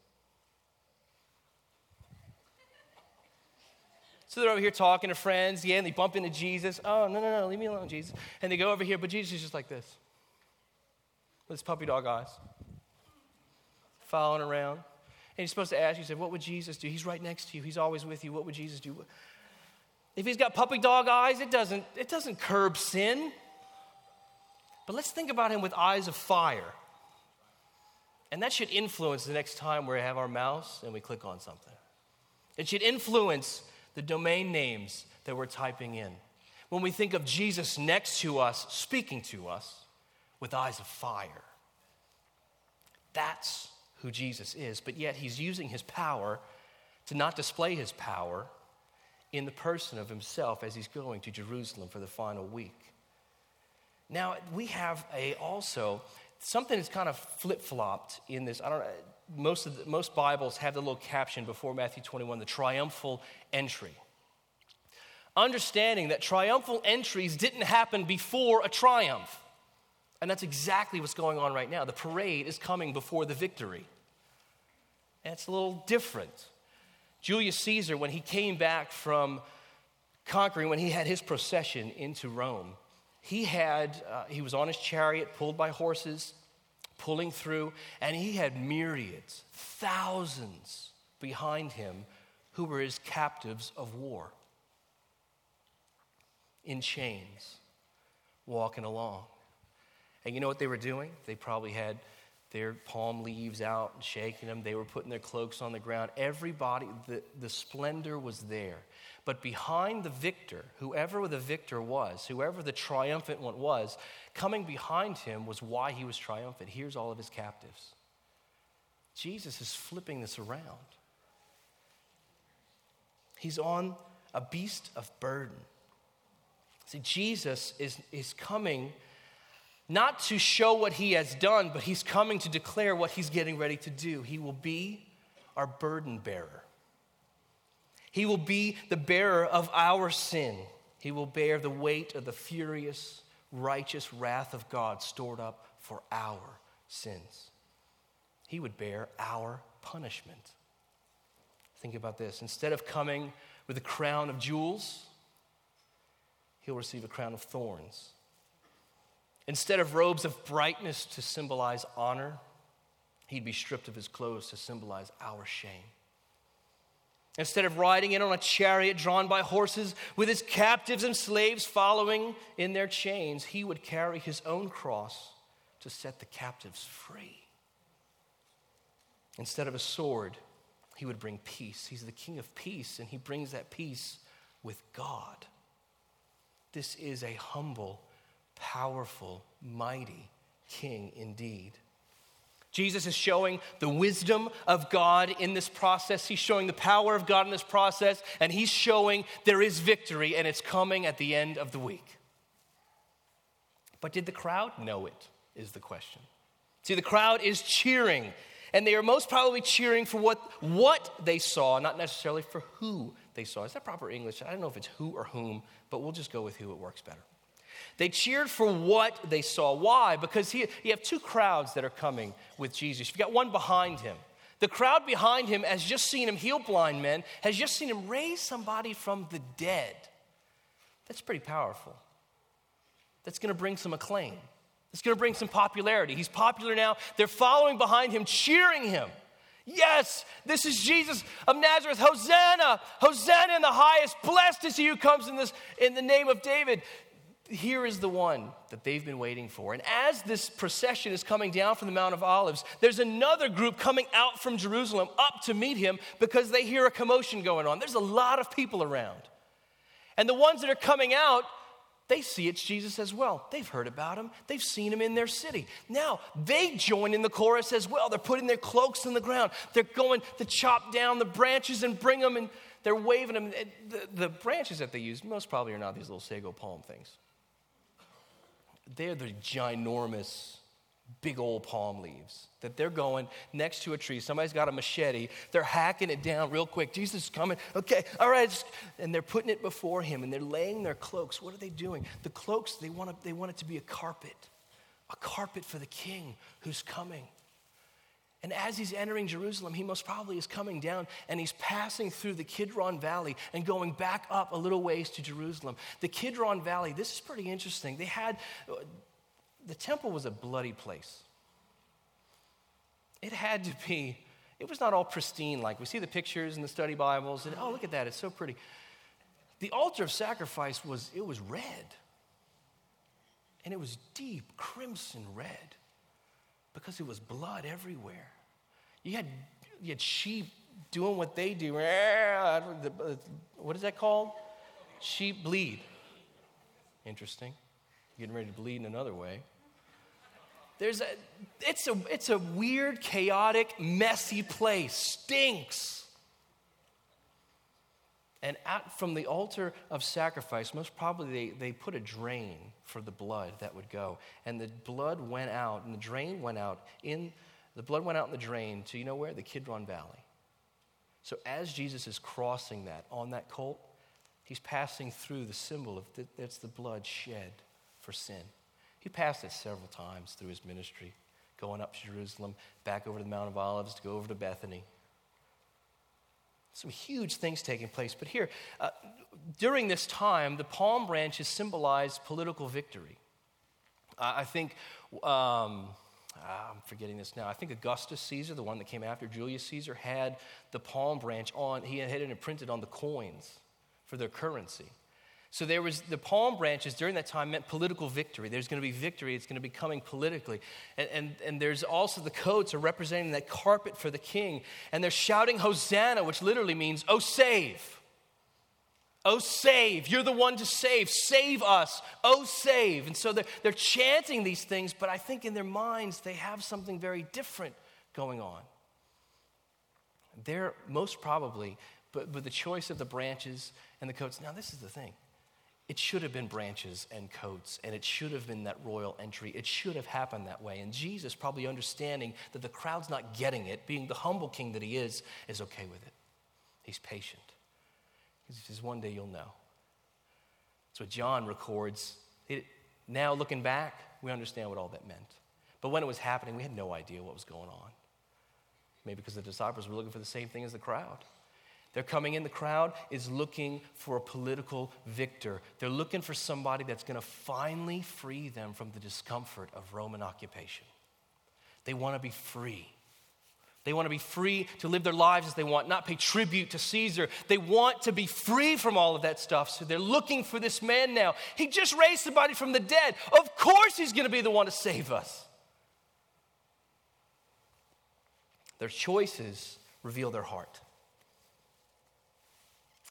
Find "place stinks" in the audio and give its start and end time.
344.43-346.05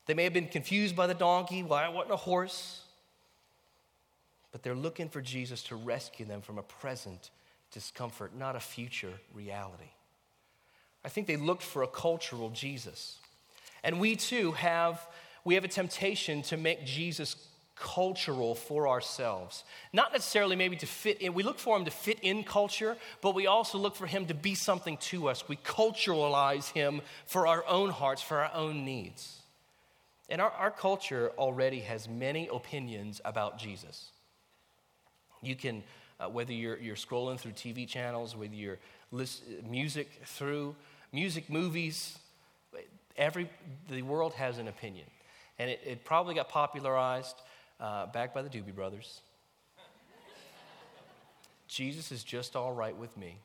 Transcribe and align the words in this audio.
They 0.07 0.15
may 0.15 0.23
have 0.23 0.33
been 0.33 0.47
confused 0.47 0.95
by 0.95 1.05
the 1.05 1.13
donkey. 1.13 1.61
Why 1.61 1.85
I 1.85 1.89
wasn't 1.89 2.13
a 2.13 2.17
horse? 2.17 2.81
But 4.51 4.63
they're 4.63 4.75
looking 4.75 5.07
for 5.07 5.21
Jesus 5.21 5.61
to 5.63 5.75
rescue 5.75 6.25
them 6.25 6.41
from 6.41 6.57
a 6.57 6.63
present 6.63 7.29
discomfort, 7.71 8.35
not 8.35 8.55
a 8.55 8.59
future 8.59 9.13
reality. 9.33 9.91
I 11.05 11.09
think 11.09 11.27
they 11.27 11.37
looked 11.37 11.63
for 11.63 11.83
a 11.83 11.87
cultural 11.87 12.49
Jesus. 12.49 13.17
And 13.83 13.99
we 13.99 14.15
too 14.15 14.53
have, 14.53 15.05
we 15.43 15.55
have 15.55 15.63
a 15.63 15.69
temptation 15.69 16.41
to 16.43 16.57
make 16.57 16.85
Jesus 16.85 17.35
cultural 17.75 18.55
for 18.55 18.87
ourselves. 18.87 19.63
Not 19.91 20.13
necessarily 20.13 20.55
maybe 20.55 20.77
to 20.77 20.85
fit 20.85 21.21
in, 21.21 21.33
we 21.33 21.43
look 21.43 21.59
for 21.59 21.75
him 21.77 21.85
to 21.85 21.91
fit 21.91 22.19
in 22.21 22.43
culture, 22.43 22.95
but 23.21 23.35
we 23.35 23.47
also 23.47 23.77
look 23.77 23.95
for 23.95 24.07
him 24.07 24.25
to 24.27 24.33
be 24.33 24.55
something 24.55 24.97
to 24.97 25.27
us. 25.27 25.47
We 25.49 25.57
culturalize 25.57 26.71
him 26.71 27.01
for 27.25 27.47
our 27.47 27.65
own 27.67 27.89
hearts, 27.89 28.21
for 28.21 28.39
our 28.39 28.53
own 28.53 28.85
needs. 28.85 29.41
And 30.29 30.39
our, 30.39 30.51
our 30.51 30.71
culture 30.71 31.31
already 31.37 31.81
has 31.81 32.07
many 32.07 32.47
opinions 32.47 33.19
about 33.25 33.57
Jesus. 33.57 34.11
You 35.41 35.55
can, 35.55 35.83
uh, 36.19 36.29
whether 36.29 36.53
you're, 36.53 36.77
you're 36.77 36.95
scrolling 36.95 37.39
through 37.39 37.51
TV 37.51 37.87
channels, 37.87 38.35
whether 38.35 38.55
you're 38.55 38.79
list, 39.11 39.43
music 39.69 40.09
through 40.25 40.75
music, 41.13 41.49
movies, 41.49 42.17
every, 43.15 43.49
the 43.89 44.01
world 44.01 44.33
has 44.33 44.57
an 44.57 44.67
opinion. 44.67 45.05
And 45.59 45.69
it, 45.69 45.79
it 45.85 46.03
probably 46.03 46.35
got 46.35 46.49
popularized 46.49 47.35
uh, 47.79 48.07
back 48.07 48.33
by 48.33 48.41
the 48.41 48.49
Doobie 48.49 48.75
Brothers. 48.75 49.21
Jesus 51.67 52.11
is 52.11 52.23
just 52.23 52.55
all 52.55 52.73
right 52.73 52.95
with 52.95 53.15
me. 53.15 53.37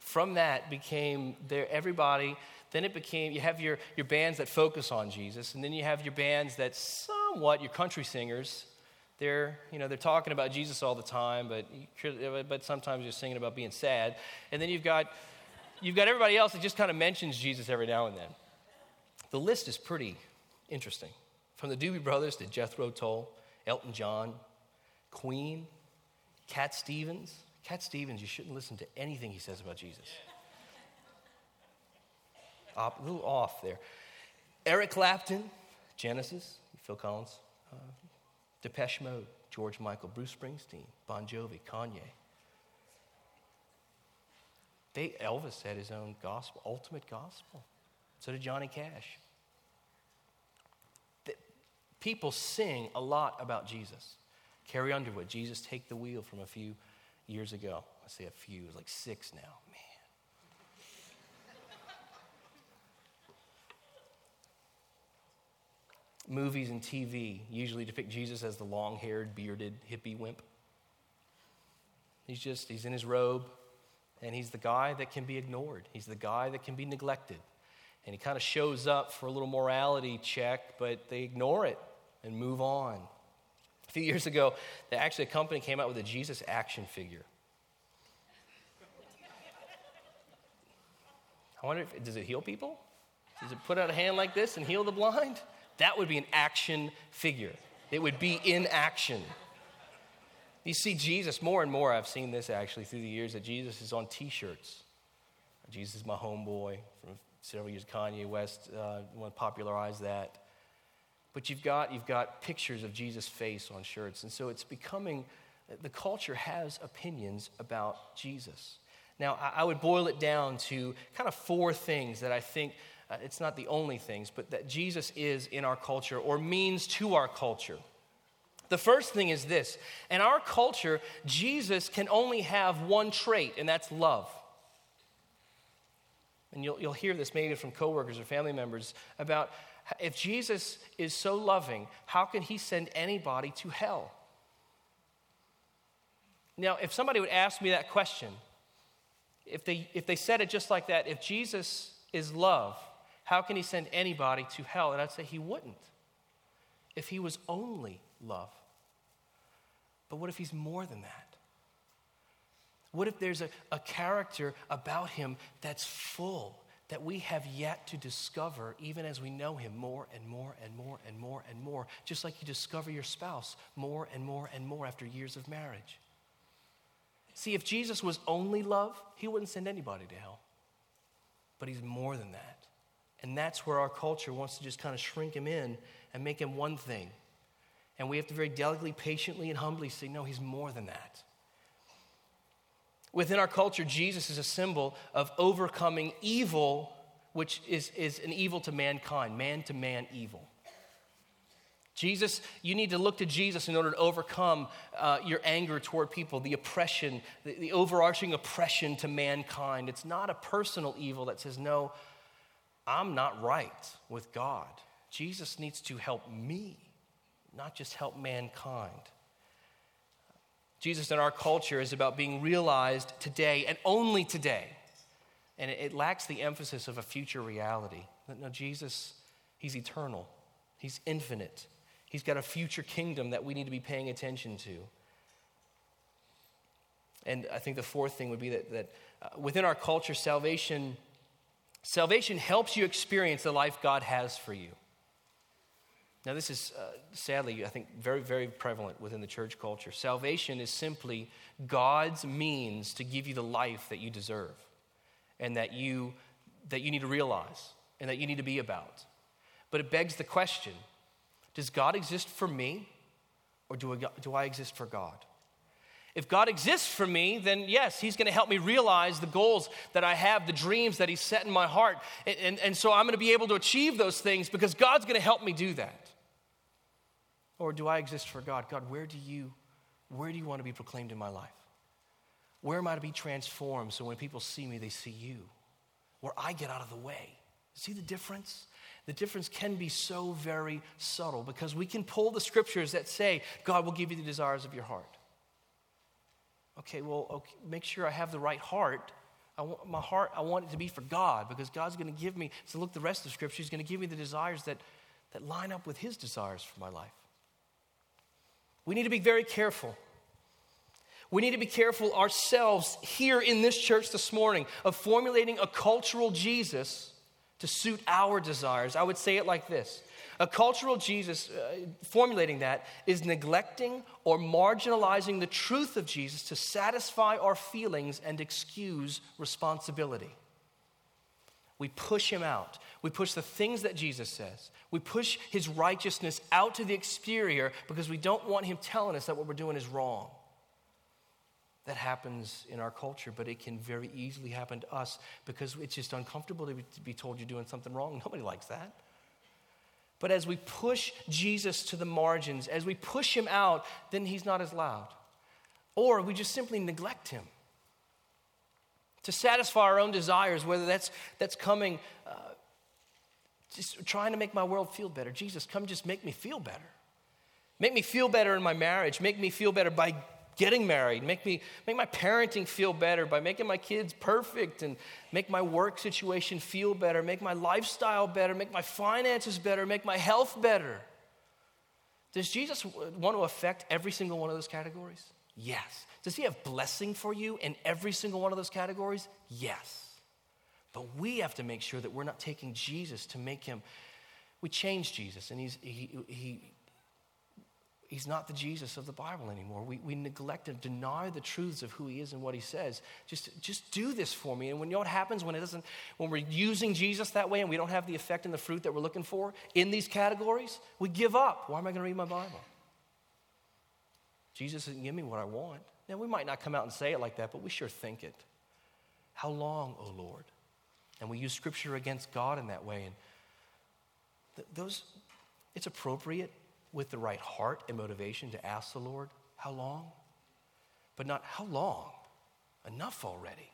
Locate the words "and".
5.54-5.62, 14.52-14.60, 18.06-18.16, 66.70-66.80, 74.22-74.34, 78.06-78.14, 82.22-82.36, 94.56-94.64, 101.62-101.70, 114.22-114.32, 133.58-133.68, 136.52-136.64, 154.92-155.02, 170.14-170.24, 170.64-170.76, 171.08-171.18, 171.50-171.60, 174.14-174.24, 174.54-174.64, 183.22-183.36, 186.14-186.22, 187.98-188.10, 189.48-189.58, 223.66-223.76, 225.58-225.70, 237.24-237.46, 255.38-255.56, 258.00-258.10, 272.26-272.36, 272.38-272.58, 272.60-272.76, 328.24-328.40, 374.82-374.96, 395.50-395.60, 400.68-400.80, 402.32-402.42, 404.70-404.78, 407.60-407.70, 408.44-408.54, 416.84-416.92, 421.20-421.28, 423.04-423.14, 427.88-427.98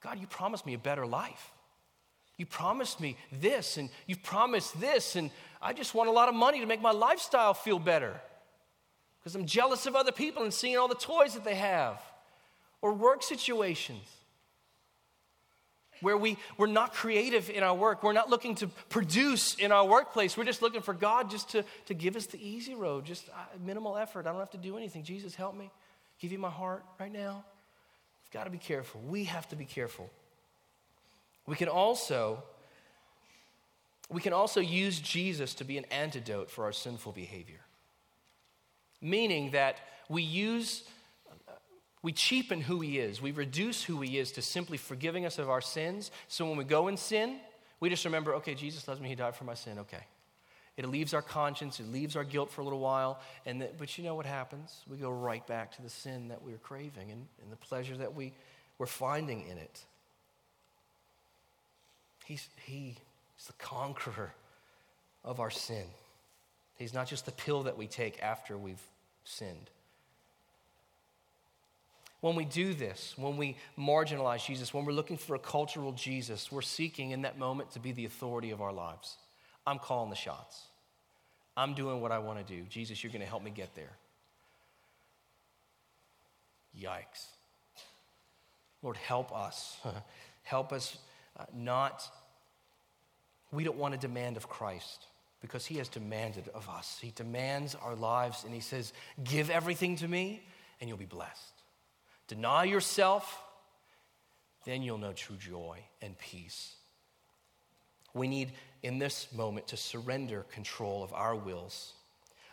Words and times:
God, 0.00 0.18
you 0.18 0.26
promised 0.26 0.64
me 0.64 0.72
a 0.74 0.78
better 0.78 1.06
life. 1.06 1.52
You 2.38 2.46
promised 2.46 3.00
me 3.00 3.16
this, 3.40 3.76
and 3.76 3.90
you 4.06 4.16
promised 4.16 4.80
this, 4.80 5.16
and 5.16 5.30
I 5.60 5.74
just 5.74 5.94
want 5.94 6.08
a 6.08 6.12
lot 6.12 6.28
of 6.28 6.34
money 6.34 6.60
to 6.60 6.66
make 6.66 6.80
my 6.80 6.90
lifestyle 6.90 7.54
feel 7.54 7.78
better 7.78 8.18
because 9.18 9.34
I'm 9.34 9.46
jealous 9.46 9.86
of 9.86 9.94
other 9.94 10.12
people 10.12 10.42
and 10.42 10.54
seeing 10.54 10.78
all 10.78 10.88
the 10.88 10.94
toys 10.94 11.34
that 11.34 11.44
they 11.44 11.54
have 11.54 12.00
or 12.80 12.92
work 12.92 13.22
situations 13.22 14.06
where 16.00 16.16
we, 16.16 16.36
we're 16.56 16.66
not 16.66 16.92
creative 16.94 17.50
in 17.50 17.62
our 17.62 17.74
work. 17.74 18.02
We're 18.02 18.12
not 18.12 18.30
looking 18.30 18.54
to 18.56 18.68
produce 18.88 19.54
in 19.54 19.72
our 19.72 19.86
workplace. 19.86 20.36
We're 20.36 20.44
just 20.44 20.62
looking 20.62 20.82
for 20.82 20.94
God 20.94 21.30
just 21.30 21.50
to, 21.50 21.64
to 21.86 21.94
give 21.94 22.16
us 22.16 22.26
the 22.26 22.46
easy 22.46 22.74
road, 22.74 23.04
just 23.04 23.28
uh, 23.28 23.32
minimal 23.64 23.96
effort. 23.96 24.26
I 24.26 24.30
don't 24.30 24.40
have 24.40 24.50
to 24.50 24.58
do 24.58 24.76
anything. 24.76 25.02
Jesus, 25.02 25.34
help 25.34 25.56
me. 25.56 25.70
Give 26.20 26.32
you 26.32 26.38
my 26.38 26.50
heart 26.50 26.84
right 26.98 27.12
now. 27.12 27.44
We've 28.24 28.32
got 28.32 28.44
to 28.44 28.50
be 28.50 28.58
careful. 28.58 29.00
We 29.06 29.24
have 29.24 29.48
to 29.48 29.56
be 29.56 29.64
careful. 29.64 30.10
We 31.46 31.56
can 31.56 31.68
also 31.68 32.42
we 34.08 34.20
can 34.20 34.32
also 34.32 34.60
use 34.60 35.00
Jesus 35.00 35.54
to 35.54 35.64
be 35.64 35.78
an 35.78 35.84
antidote 35.90 36.50
for 36.50 36.64
our 36.64 36.72
sinful 36.72 37.12
behavior. 37.12 37.60
Meaning 39.00 39.50
that 39.50 39.80
we 40.08 40.22
use 40.22 40.84
we 42.06 42.12
cheapen 42.12 42.60
who 42.60 42.78
he 42.78 43.00
is. 43.00 43.20
We 43.20 43.32
reduce 43.32 43.82
who 43.82 44.00
he 44.00 44.16
is 44.16 44.30
to 44.32 44.40
simply 44.40 44.78
forgiving 44.78 45.26
us 45.26 45.40
of 45.40 45.50
our 45.50 45.60
sins. 45.60 46.12
So 46.28 46.46
when 46.46 46.56
we 46.56 46.62
go 46.62 46.86
in 46.86 46.96
sin, 46.96 47.40
we 47.80 47.90
just 47.90 48.04
remember, 48.04 48.36
okay, 48.36 48.54
Jesus 48.54 48.86
loves 48.86 49.00
me, 49.00 49.08
he 49.08 49.16
died 49.16 49.34
for 49.34 49.42
my 49.42 49.54
sin, 49.54 49.80
okay. 49.80 50.04
It 50.76 50.88
leaves 50.88 51.14
our 51.14 51.20
conscience, 51.20 51.80
it 51.80 51.90
leaves 51.90 52.14
our 52.14 52.22
guilt 52.22 52.52
for 52.52 52.60
a 52.60 52.64
little 52.64 52.78
while, 52.78 53.18
and 53.44 53.60
the, 53.60 53.70
but 53.76 53.98
you 53.98 54.04
know 54.04 54.14
what 54.14 54.24
happens? 54.24 54.84
We 54.88 54.98
go 54.98 55.10
right 55.10 55.44
back 55.48 55.74
to 55.74 55.82
the 55.82 55.90
sin 55.90 56.28
that 56.28 56.44
we 56.44 56.54
are 56.54 56.58
craving 56.58 57.10
and, 57.10 57.26
and 57.42 57.50
the 57.50 57.56
pleasure 57.56 57.96
that 57.96 58.14
we, 58.14 58.32
we're 58.78 58.86
finding 58.86 59.44
in 59.48 59.58
it. 59.58 59.80
He's, 62.24 62.48
he 62.66 62.98
is 63.36 63.46
the 63.46 63.52
conqueror 63.54 64.32
of 65.24 65.40
our 65.40 65.50
sin. 65.50 65.86
He's 66.78 66.94
not 66.94 67.08
just 67.08 67.26
the 67.26 67.32
pill 67.32 67.64
that 67.64 67.76
we 67.76 67.88
take 67.88 68.22
after 68.22 68.56
we've 68.56 68.86
sinned. 69.24 69.70
When 72.20 72.34
we 72.34 72.44
do 72.44 72.72
this, 72.74 73.14
when 73.16 73.36
we 73.36 73.56
marginalize 73.78 74.44
Jesus, 74.46 74.72
when 74.72 74.84
we're 74.84 74.92
looking 74.92 75.18
for 75.18 75.34
a 75.34 75.38
cultural 75.38 75.92
Jesus, 75.92 76.50
we're 76.50 76.62
seeking 76.62 77.10
in 77.10 77.22
that 77.22 77.38
moment 77.38 77.72
to 77.72 77.78
be 77.78 77.92
the 77.92 78.06
authority 78.06 78.50
of 78.50 78.60
our 78.60 78.72
lives. 78.72 79.16
I'm 79.66 79.78
calling 79.78 80.10
the 80.10 80.16
shots. 80.16 80.62
I'm 81.56 81.74
doing 81.74 82.00
what 82.00 82.12
I 82.12 82.18
want 82.18 82.46
to 82.46 82.54
do. 82.54 82.62
Jesus, 82.68 83.02
you're 83.02 83.12
going 83.12 83.22
to 83.22 83.28
help 83.28 83.42
me 83.42 83.50
get 83.50 83.74
there. 83.74 83.92
Yikes. 86.78 87.26
Lord, 88.82 88.96
help 88.96 89.34
us. 89.34 89.78
help 90.42 90.72
us 90.72 90.98
uh, 91.38 91.44
not, 91.54 92.08
we 93.50 93.64
don't 93.64 93.78
want 93.78 93.94
to 93.94 94.00
demand 94.00 94.36
of 94.36 94.48
Christ 94.48 95.06
because 95.40 95.66
he 95.66 95.76
has 95.76 95.88
demanded 95.88 96.48
of 96.54 96.68
us. 96.68 96.98
He 97.00 97.12
demands 97.14 97.74
our 97.74 97.94
lives 97.94 98.44
and 98.44 98.54
he 98.54 98.60
says, 98.60 98.92
Give 99.22 99.50
everything 99.50 99.96
to 99.96 100.08
me 100.08 100.42
and 100.80 100.88
you'll 100.88 100.98
be 100.98 101.04
blessed. 101.04 101.55
Deny 102.28 102.64
yourself, 102.64 103.42
then 104.64 104.82
you'll 104.82 104.98
know 104.98 105.12
true 105.12 105.36
joy 105.36 105.78
and 106.02 106.18
peace. 106.18 106.74
We 108.14 108.28
need, 108.28 108.52
in 108.82 108.98
this 108.98 109.28
moment, 109.32 109.68
to 109.68 109.76
surrender 109.76 110.44
control 110.50 111.04
of 111.04 111.12
our 111.12 111.36
wills, 111.36 111.92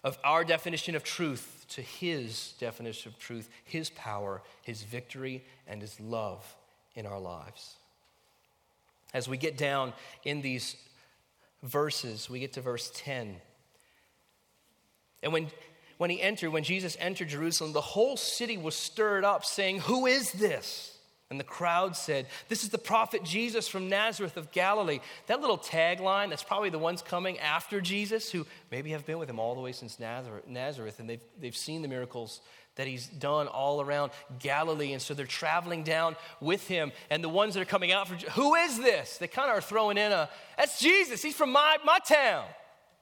of 0.04 0.20
our 0.24 0.44
definition 0.44 0.96
of 0.96 1.04
truth 1.04 1.66
to 1.70 1.82
His 1.82 2.54
definition 2.60 3.12
of 3.12 3.20
truth, 3.20 3.50
His 3.64 3.90
power, 3.90 4.42
His 4.62 4.84
victory, 4.84 5.44
and 5.68 5.82
His 5.82 6.00
love 6.00 6.56
in 6.96 7.06
our 7.06 7.20
lives. 7.20 7.76
As 9.14 9.28
we 9.28 9.38
get 9.38 9.58
down 9.58 9.94
in 10.24 10.42
these 10.42 10.76
verses, 11.64 12.30
we 12.30 12.40
get 12.40 12.54
to 12.54 12.62
verse 12.62 12.92
10. 12.94 13.38
And 15.24 15.32
when 15.32 15.48
when 15.98 16.10
he 16.10 16.22
entered, 16.22 16.52
when 16.52 16.64
Jesus 16.64 16.98
entered 17.00 17.30
Jerusalem, 17.30 17.74
the 17.74 17.82
whole 17.82 18.18
city 18.18 18.58
was 18.58 18.76
stirred 18.76 19.24
up, 19.24 19.46
saying, 19.46 19.80
Who 19.82 20.06
is 20.06 20.32
this? 20.32 20.98
And 21.30 21.40
the 21.40 21.44
crowd 21.44 21.96
said, 21.96 22.28
This 22.48 22.64
is 22.64 22.70
the 22.70 22.78
prophet 22.78 23.24
Jesus 23.24 23.68
from 23.68 23.90
Nazareth 23.90 24.38
of 24.38 24.52
Galilee. 24.52 25.00
That 25.26 25.42
little 25.42 25.58
tagline, 25.58 26.30
that's 26.30 26.44
probably 26.44 26.70
the 26.70 26.78
ones 26.78 27.02
coming 27.02 27.40
after 27.40 27.82
Jesus 27.82 28.32
who 28.32 28.46
maybe 28.70 28.92
have 28.92 29.06
been 29.06 29.18
with 29.18 29.30
him 29.30 29.40
all 29.40 29.56
the 29.56 29.62
way 29.62 29.72
since 29.72 30.00
Nazareth, 30.00 31.00
and 31.00 31.10
they've, 31.10 31.24
they've 31.40 31.56
seen 31.56 31.82
the 31.82 31.88
miracles 31.88 32.40
that 32.76 32.88
he's 32.88 33.08
done 33.08 33.48
all 33.48 33.82
around 33.82 34.12
Galilee. 34.40 34.94
And 34.94 35.02
so 35.02 35.14
they're 35.14 35.26
traveling 35.26 35.84
down 35.84 36.16
with 36.40 36.68
him. 36.68 36.92
And 37.10 37.24
the 37.24 37.30
ones 37.30 37.54
that 37.54 37.62
are 37.62 37.66
coming 37.66 37.92
out 37.92 38.08
for, 38.08 38.16
who 38.32 38.56
is 38.56 38.80
this? 38.80 39.18
They 39.18 39.28
kind 39.28 39.50
of 39.50 39.58
are 39.58 39.62
throwing 39.62 39.98
in 39.98 40.12
a, 40.12 40.30
that's 40.58 40.80
Jesus. 40.80 41.22
He's 41.22 41.36
from 41.36 41.52
my, 41.52 41.78
my 41.86 42.00
town. 42.00 42.46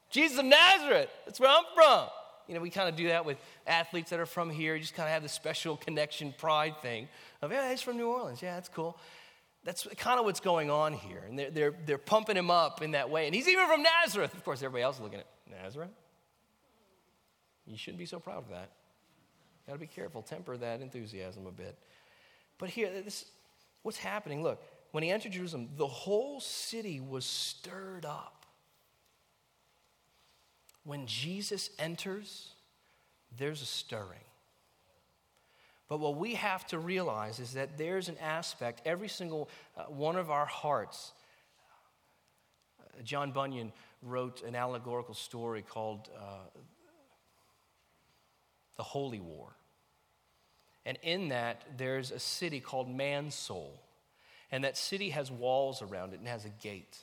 Jesus 0.10 0.40
of 0.40 0.46
Nazareth. 0.46 1.10
That's 1.26 1.40
where 1.40 1.50
I'm 1.50 1.64
from. 1.74 2.08
You 2.48 2.56
know, 2.56 2.62
we 2.62 2.70
kind 2.70 2.90
of 2.90 2.96
do 2.96 3.08
that 3.08 3.26
with 3.26 3.38
athletes 3.66 4.10
that 4.10 4.20
are 4.20 4.26
from 4.26 4.50
here. 4.50 4.76
You 4.76 4.82
just 4.82 4.96
kind 4.96 5.08
of 5.08 5.14
have 5.14 5.24
this 5.24 5.32
special 5.32 5.78
connection 5.78 6.34
pride 6.38 6.82
thing 6.82 7.08
of, 7.42 7.52
yeah, 7.52 7.70
he's 7.70 7.82
from 7.82 7.98
New 7.98 8.08
Orleans. 8.08 8.42
Yeah, 8.42 8.56
that's 8.56 8.70
cool. 8.70 8.98
That's 9.64 9.88
kind 9.98 10.20
of 10.20 10.26
what's 10.26 10.40
going 10.40 10.70
on 10.72 10.94
here. 10.94 11.24
And 11.28 11.38
they're, 11.38 11.52
they're, 11.52 11.74
they're 11.86 11.98
pumping 11.98 12.36
him 12.36 12.50
up 12.50 12.82
in 12.82 12.92
that 12.92 13.10
way. 13.10 13.28
And 13.28 13.36
he's 13.36 13.48
even 13.48 13.68
from 13.68 13.84
Nazareth. 13.84 14.34
Of 14.34 14.44
course, 14.44 14.64
everybody 14.64 14.84
else 14.84 14.96
is 14.96 15.02
looking 15.02 15.20
at 15.20 15.28
Nazareth. 15.50 15.92
You 17.68 17.78
shouldn't 17.78 18.00
be 18.00 18.06
so 18.06 18.20
proud 18.20 18.40
of 18.40 18.50
that. 18.50 18.72
Got 19.68 19.74
to 19.74 19.80
be 19.80 19.88
careful, 19.88 20.22
temper 20.22 20.58
that 20.58 20.82
enthusiasm 20.82 21.46
a 21.46 21.52
bit. 21.52 21.78
But 22.58 22.70
here, 22.70 22.90
this, 23.04 23.26
what's 23.84 23.98
happening? 23.98 24.44
Look, 24.44 24.62
when 24.92 25.04
he 25.04 25.10
entered 25.10 25.32
Jerusalem, 25.32 25.70
the 25.78 25.88
whole 25.88 26.40
city 26.40 27.00
was 27.00 27.26
stirred 27.26 28.06
up. 28.06 28.46
When 30.84 31.06
Jesus 31.06 31.70
enters, 31.78 32.54
there's 33.38 33.62
a 33.62 33.66
stirring. 33.66 34.26
But 35.88 36.00
what 36.00 36.16
we 36.16 36.36
have 36.36 36.66
to 36.68 36.80
realize 36.80 37.40
is 37.40 37.54
that 37.54 37.78
there's 37.78 38.08
an 38.08 38.18
aspect, 38.22 38.82
every 38.86 39.10
single 39.10 39.50
uh, 39.76 39.84
one 39.84 40.16
of 40.16 40.32
our 40.32 40.46
hearts. 40.46 41.12
Uh, 42.80 43.02
John 43.04 43.32
Bunyan 43.32 43.74
wrote 44.02 44.42
an 44.42 44.56
allegorical 44.56 45.14
story 45.14 45.62
called 45.62 46.10
uh, 46.16 46.60
The 48.78 48.84
Holy 48.84 49.20
War. 49.20 49.50
And 50.86 50.98
in 51.04 51.28
that, 51.30 51.64
there's 51.78 52.12
a 52.12 52.20
city 52.20 52.60
called 52.60 52.90
Mansoul. 52.90 53.80
And 54.52 54.64
that 54.64 54.78
city 54.78 55.10
has 55.12 55.30
walls 55.30 55.82
around 55.82 56.14
it 56.14 56.20
and 56.20 56.28
has 56.28 56.46
a 56.46 56.50
gate. 56.50 56.98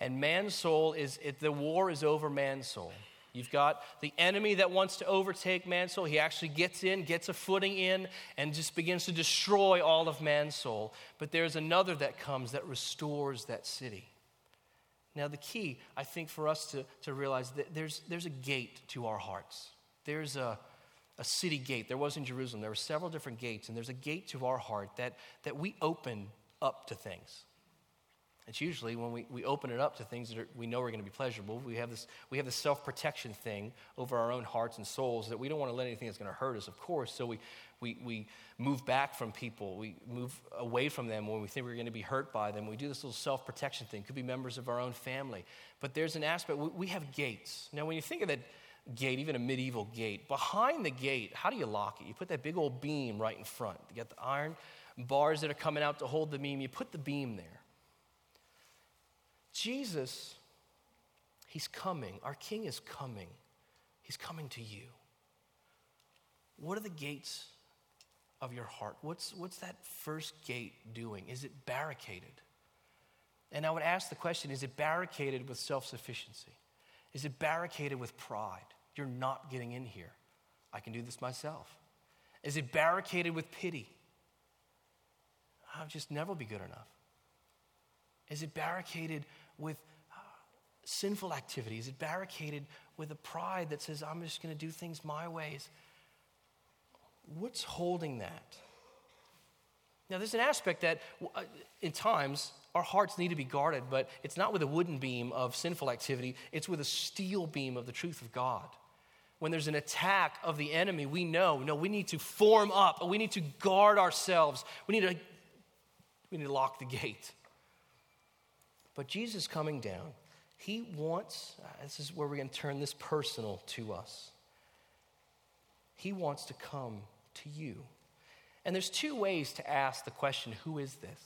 And 0.00 0.20
man's 0.20 0.54
soul 0.54 0.92
is, 0.92 1.18
it, 1.22 1.40
the 1.40 1.52
war 1.52 1.90
is 1.90 2.04
over 2.04 2.28
man's 2.28 2.66
soul. 2.66 2.92
You've 3.32 3.50
got 3.50 3.82
the 4.00 4.14
enemy 4.16 4.54
that 4.54 4.70
wants 4.70 4.96
to 4.96 5.06
overtake 5.06 5.66
man's 5.66 5.92
soul. 5.92 6.06
He 6.06 6.18
actually 6.18 6.48
gets 6.48 6.84
in, 6.84 7.04
gets 7.04 7.28
a 7.28 7.34
footing 7.34 7.76
in, 7.76 8.08
and 8.38 8.54
just 8.54 8.74
begins 8.74 9.04
to 9.06 9.12
destroy 9.12 9.84
all 9.84 10.08
of 10.08 10.22
man's 10.22 10.54
soul. 10.54 10.94
But 11.18 11.32
there's 11.32 11.54
another 11.54 11.94
that 11.96 12.18
comes 12.18 12.52
that 12.52 12.66
restores 12.66 13.44
that 13.44 13.66
city. 13.66 14.08
Now, 15.14 15.28
the 15.28 15.36
key, 15.36 15.78
I 15.96 16.04
think, 16.04 16.28
for 16.28 16.48
us 16.48 16.70
to, 16.72 16.84
to 17.02 17.12
realize 17.12 17.50
that 17.52 17.74
there's, 17.74 18.00
there's 18.08 18.26
a 18.26 18.30
gate 18.30 18.80
to 18.88 19.06
our 19.06 19.18
hearts. 19.18 19.68
There's 20.04 20.36
a, 20.36 20.58
a 21.18 21.24
city 21.24 21.58
gate. 21.58 21.88
There 21.88 21.96
was 21.96 22.16
in 22.16 22.24
Jerusalem. 22.24 22.60
There 22.62 22.70
were 22.70 22.74
several 22.74 23.10
different 23.10 23.38
gates, 23.38 23.68
and 23.68 23.76
there's 23.76 23.88
a 23.88 23.94
gate 23.94 24.28
to 24.28 24.46
our 24.46 24.58
heart 24.58 24.90
that, 24.96 25.14
that 25.42 25.58
we 25.58 25.74
open 25.82 26.28
up 26.62 26.86
to 26.88 26.94
things. 26.94 27.44
It's 28.48 28.60
usually 28.60 28.94
when 28.94 29.10
we, 29.10 29.26
we 29.28 29.44
open 29.44 29.70
it 29.72 29.80
up 29.80 29.96
to 29.96 30.04
things 30.04 30.28
that 30.28 30.38
are, 30.38 30.46
we 30.54 30.68
know 30.68 30.80
are 30.80 30.90
going 30.90 31.00
to 31.00 31.04
be 31.04 31.10
pleasurable. 31.10 31.58
We 31.58 31.76
have 31.76 31.90
this, 31.90 32.06
we 32.30 32.36
have 32.36 32.46
this 32.46 32.54
self 32.54 32.84
protection 32.84 33.32
thing 33.32 33.72
over 33.98 34.16
our 34.16 34.30
own 34.30 34.44
hearts 34.44 34.76
and 34.76 34.86
souls 34.86 35.30
that 35.30 35.38
we 35.38 35.48
don't 35.48 35.58
want 35.58 35.72
to 35.72 35.76
let 35.76 35.86
anything 35.86 36.06
that's 36.06 36.18
going 36.18 36.30
to 36.30 36.36
hurt 36.36 36.56
us, 36.56 36.68
of 36.68 36.78
course. 36.78 37.12
So 37.12 37.26
we, 37.26 37.40
we, 37.80 37.98
we 38.04 38.28
move 38.56 38.86
back 38.86 39.16
from 39.16 39.32
people. 39.32 39.76
We 39.76 39.96
move 40.08 40.38
away 40.56 40.88
from 40.88 41.08
them 41.08 41.26
when 41.26 41.42
we 41.42 41.48
think 41.48 41.66
we're 41.66 41.74
going 41.74 41.86
to 41.86 41.92
be 41.92 42.02
hurt 42.02 42.32
by 42.32 42.52
them. 42.52 42.68
We 42.68 42.76
do 42.76 42.86
this 42.86 42.98
little 42.98 43.12
self 43.12 43.44
protection 43.44 43.88
thing. 43.88 44.04
Could 44.04 44.14
be 44.14 44.22
members 44.22 44.58
of 44.58 44.68
our 44.68 44.80
own 44.80 44.92
family. 44.92 45.44
But 45.80 45.94
there's 45.94 46.14
an 46.14 46.22
aspect, 46.22 46.56
we, 46.56 46.68
we 46.68 46.86
have 46.88 47.10
gates. 47.10 47.68
Now, 47.72 47.84
when 47.84 47.96
you 47.96 48.02
think 48.02 48.22
of 48.22 48.28
that 48.28 48.40
gate, 48.94 49.18
even 49.18 49.34
a 49.34 49.40
medieval 49.40 49.86
gate, 49.86 50.28
behind 50.28 50.86
the 50.86 50.90
gate, 50.90 51.34
how 51.34 51.50
do 51.50 51.56
you 51.56 51.66
lock 51.66 52.00
it? 52.00 52.06
You 52.06 52.14
put 52.14 52.28
that 52.28 52.44
big 52.44 52.56
old 52.56 52.80
beam 52.80 53.18
right 53.18 53.36
in 53.36 53.44
front. 53.44 53.78
You 53.90 53.96
got 53.96 54.10
the 54.10 54.22
iron 54.22 54.56
bars 54.96 55.40
that 55.40 55.50
are 55.50 55.54
coming 55.54 55.82
out 55.82 55.98
to 55.98 56.06
hold 56.06 56.30
the 56.30 56.38
beam. 56.38 56.60
You 56.60 56.68
put 56.68 56.92
the 56.92 56.98
beam 56.98 57.36
there. 57.36 57.60
Jesus, 59.66 60.36
He's 61.48 61.66
coming. 61.66 62.20
Our 62.22 62.34
King 62.34 62.66
is 62.66 62.78
coming. 62.78 63.26
He's 64.02 64.16
coming 64.16 64.48
to 64.50 64.62
you. 64.62 64.84
What 66.56 66.78
are 66.78 66.82
the 66.82 66.88
gates 66.88 67.46
of 68.40 68.52
your 68.52 68.66
heart? 68.66 68.96
What's, 69.02 69.34
what's 69.34 69.56
that 69.58 69.74
first 69.84 70.34
gate 70.46 70.74
doing? 70.94 71.24
Is 71.28 71.42
it 71.42 71.50
barricaded? 71.66 72.40
And 73.50 73.66
I 73.66 73.72
would 73.72 73.82
ask 73.82 74.08
the 74.08 74.14
question 74.14 74.52
is 74.52 74.62
it 74.62 74.76
barricaded 74.76 75.48
with 75.48 75.58
self 75.58 75.84
sufficiency? 75.84 76.56
Is 77.12 77.24
it 77.24 77.36
barricaded 77.40 77.98
with 77.98 78.16
pride? 78.16 78.70
You're 78.94 79.06
not 79.06 79.50
getting 79.50 79.72
in 79.72 79.84
here. 79.84 80.12
I 80.72 80.78
can 80.78 80.92
do 80.92 81.02
this 81.02 81.20
myself. 81.20 81.76
Is 82.44 82.56
it 82.56 82.70
barricaded 82.70 83.34
with 83.34 83.50
pity? 83.50 83.88
I'll 85.74 85.88
just 85.88 86.12
never 86.12 86.36
be 86.36 86.44
good 86.44 86.60
enough. 86.60 86.86
Is 88.28 88.42
it 88.42 88.54
barricaded 88.54 89.24
with 89.58 89.76
uh, 90.12 90.18
sinful 90.84 91.32
activity? 91.32 91.78
Is 91.78 91.88
it 91.88 91.98
barricaded 91.98 92.66
with 92.96 93.10
a 93.10 93.16
pride 93.16 93.70
that 93.70 93.82
says, 93.82 94.02
I'm 94.02 94.22
just 94.22 94.42
going 94.42 94.54
to 94.54 94.58
do 94.58 94.70
things 94.70 95.04
my 95.04 95.28
ways? 95.28 95.68
What's 97.38 97.64
holding 97.64 98.18
that? 98.18 98.56
Now, 100.08 100.18
there's 100.18 100.34
an 100.34 100.40
aspect 100.40 100.82
that 100.82 101.00
uh, 101.34 101.42
in 101.80 101.92
times 101.92 102.52
our 102.74 102.82
hearts 102.82 103.18
need 103.18 103.28
to 103.28 103.36
be 103.36 103.44
guarded, 103.44 103.84
but 103.90 104.08
it's 104.22 104.36
not 104.36 104.52
with 104.52 104.62
a 104.62 104.66
wooden 104.66 104.98
beam 104.98 105.32
of 105.32 105.56
sinful 105.56 105.90
activity, 105.90 106.36
it's 106.52 106.68
with 106.68 106.80
a 106.80 106.84
steel 106.84 107.46
beam 107.46 107.76
of 107.76 107.86
the 107.86 107.92
truth 107.92 108.22
of 108.22 108.30
God. 108.32 108.68
When 109.38 109.50
there's 109.50 109.68
an 109.68 109.74
attack 109.74 110.38
of 110.44 110.56
the 110.56 110.72
enemy, 110.72 111.06
we 111.06 111.24
know, 111.24 111.58
no, 111.58 111.74
we 111.74 111.88
need 111.88 112.08
to 112.08 112.18
form 112.18 112.70
up, 112.70 113.06
we 113.06 113.18
need 113.18 113.32
to 113.32 113.40
guard 113.60 113.98
ourselves, 113.98 114.64
we 114.86 114.98
need 114.98 115.08
to, 115.08 115.16
we 116.30 116.38
need 116.38 116.44
to 116.44 116.52
lock 116.52 116.78
the 116.78 116.84
gate. 116.84 117.32
But 118.96 119.06
Jesus 119.06 119.46
coming 119.46 119.80
down, 119.80 120.12
he 120.56 120.88
wants, 120.96 121.54
uh, 121.62 121.68
this 121.82 122.00
is 122.00 122.16
where 122.16 122.26
we're 122.26 122.36
going 122.36 122.48
to 122.48 122.54
turn 122.54 122.80
this 122.80 122.94
personal 122.94 123.62
to 123.68 123.92
us. 123.92 124.30
He 125.96 126.12
wants 126.12 126.46
to 126.46 126.54
come 126.54 127.02
to 127.34 127.48
you. 127.50 127.76
And 128.64 128.74
there's 128.74 128.90
two 128.90 129.14
ways 129.14 129.52
to 129.54 129.70
ask 129.70 130.04
the 130.04 130.10
question, 130.10 130.54
who 130.64 130.78
is 130.78 130.94
this? 130.94 131.20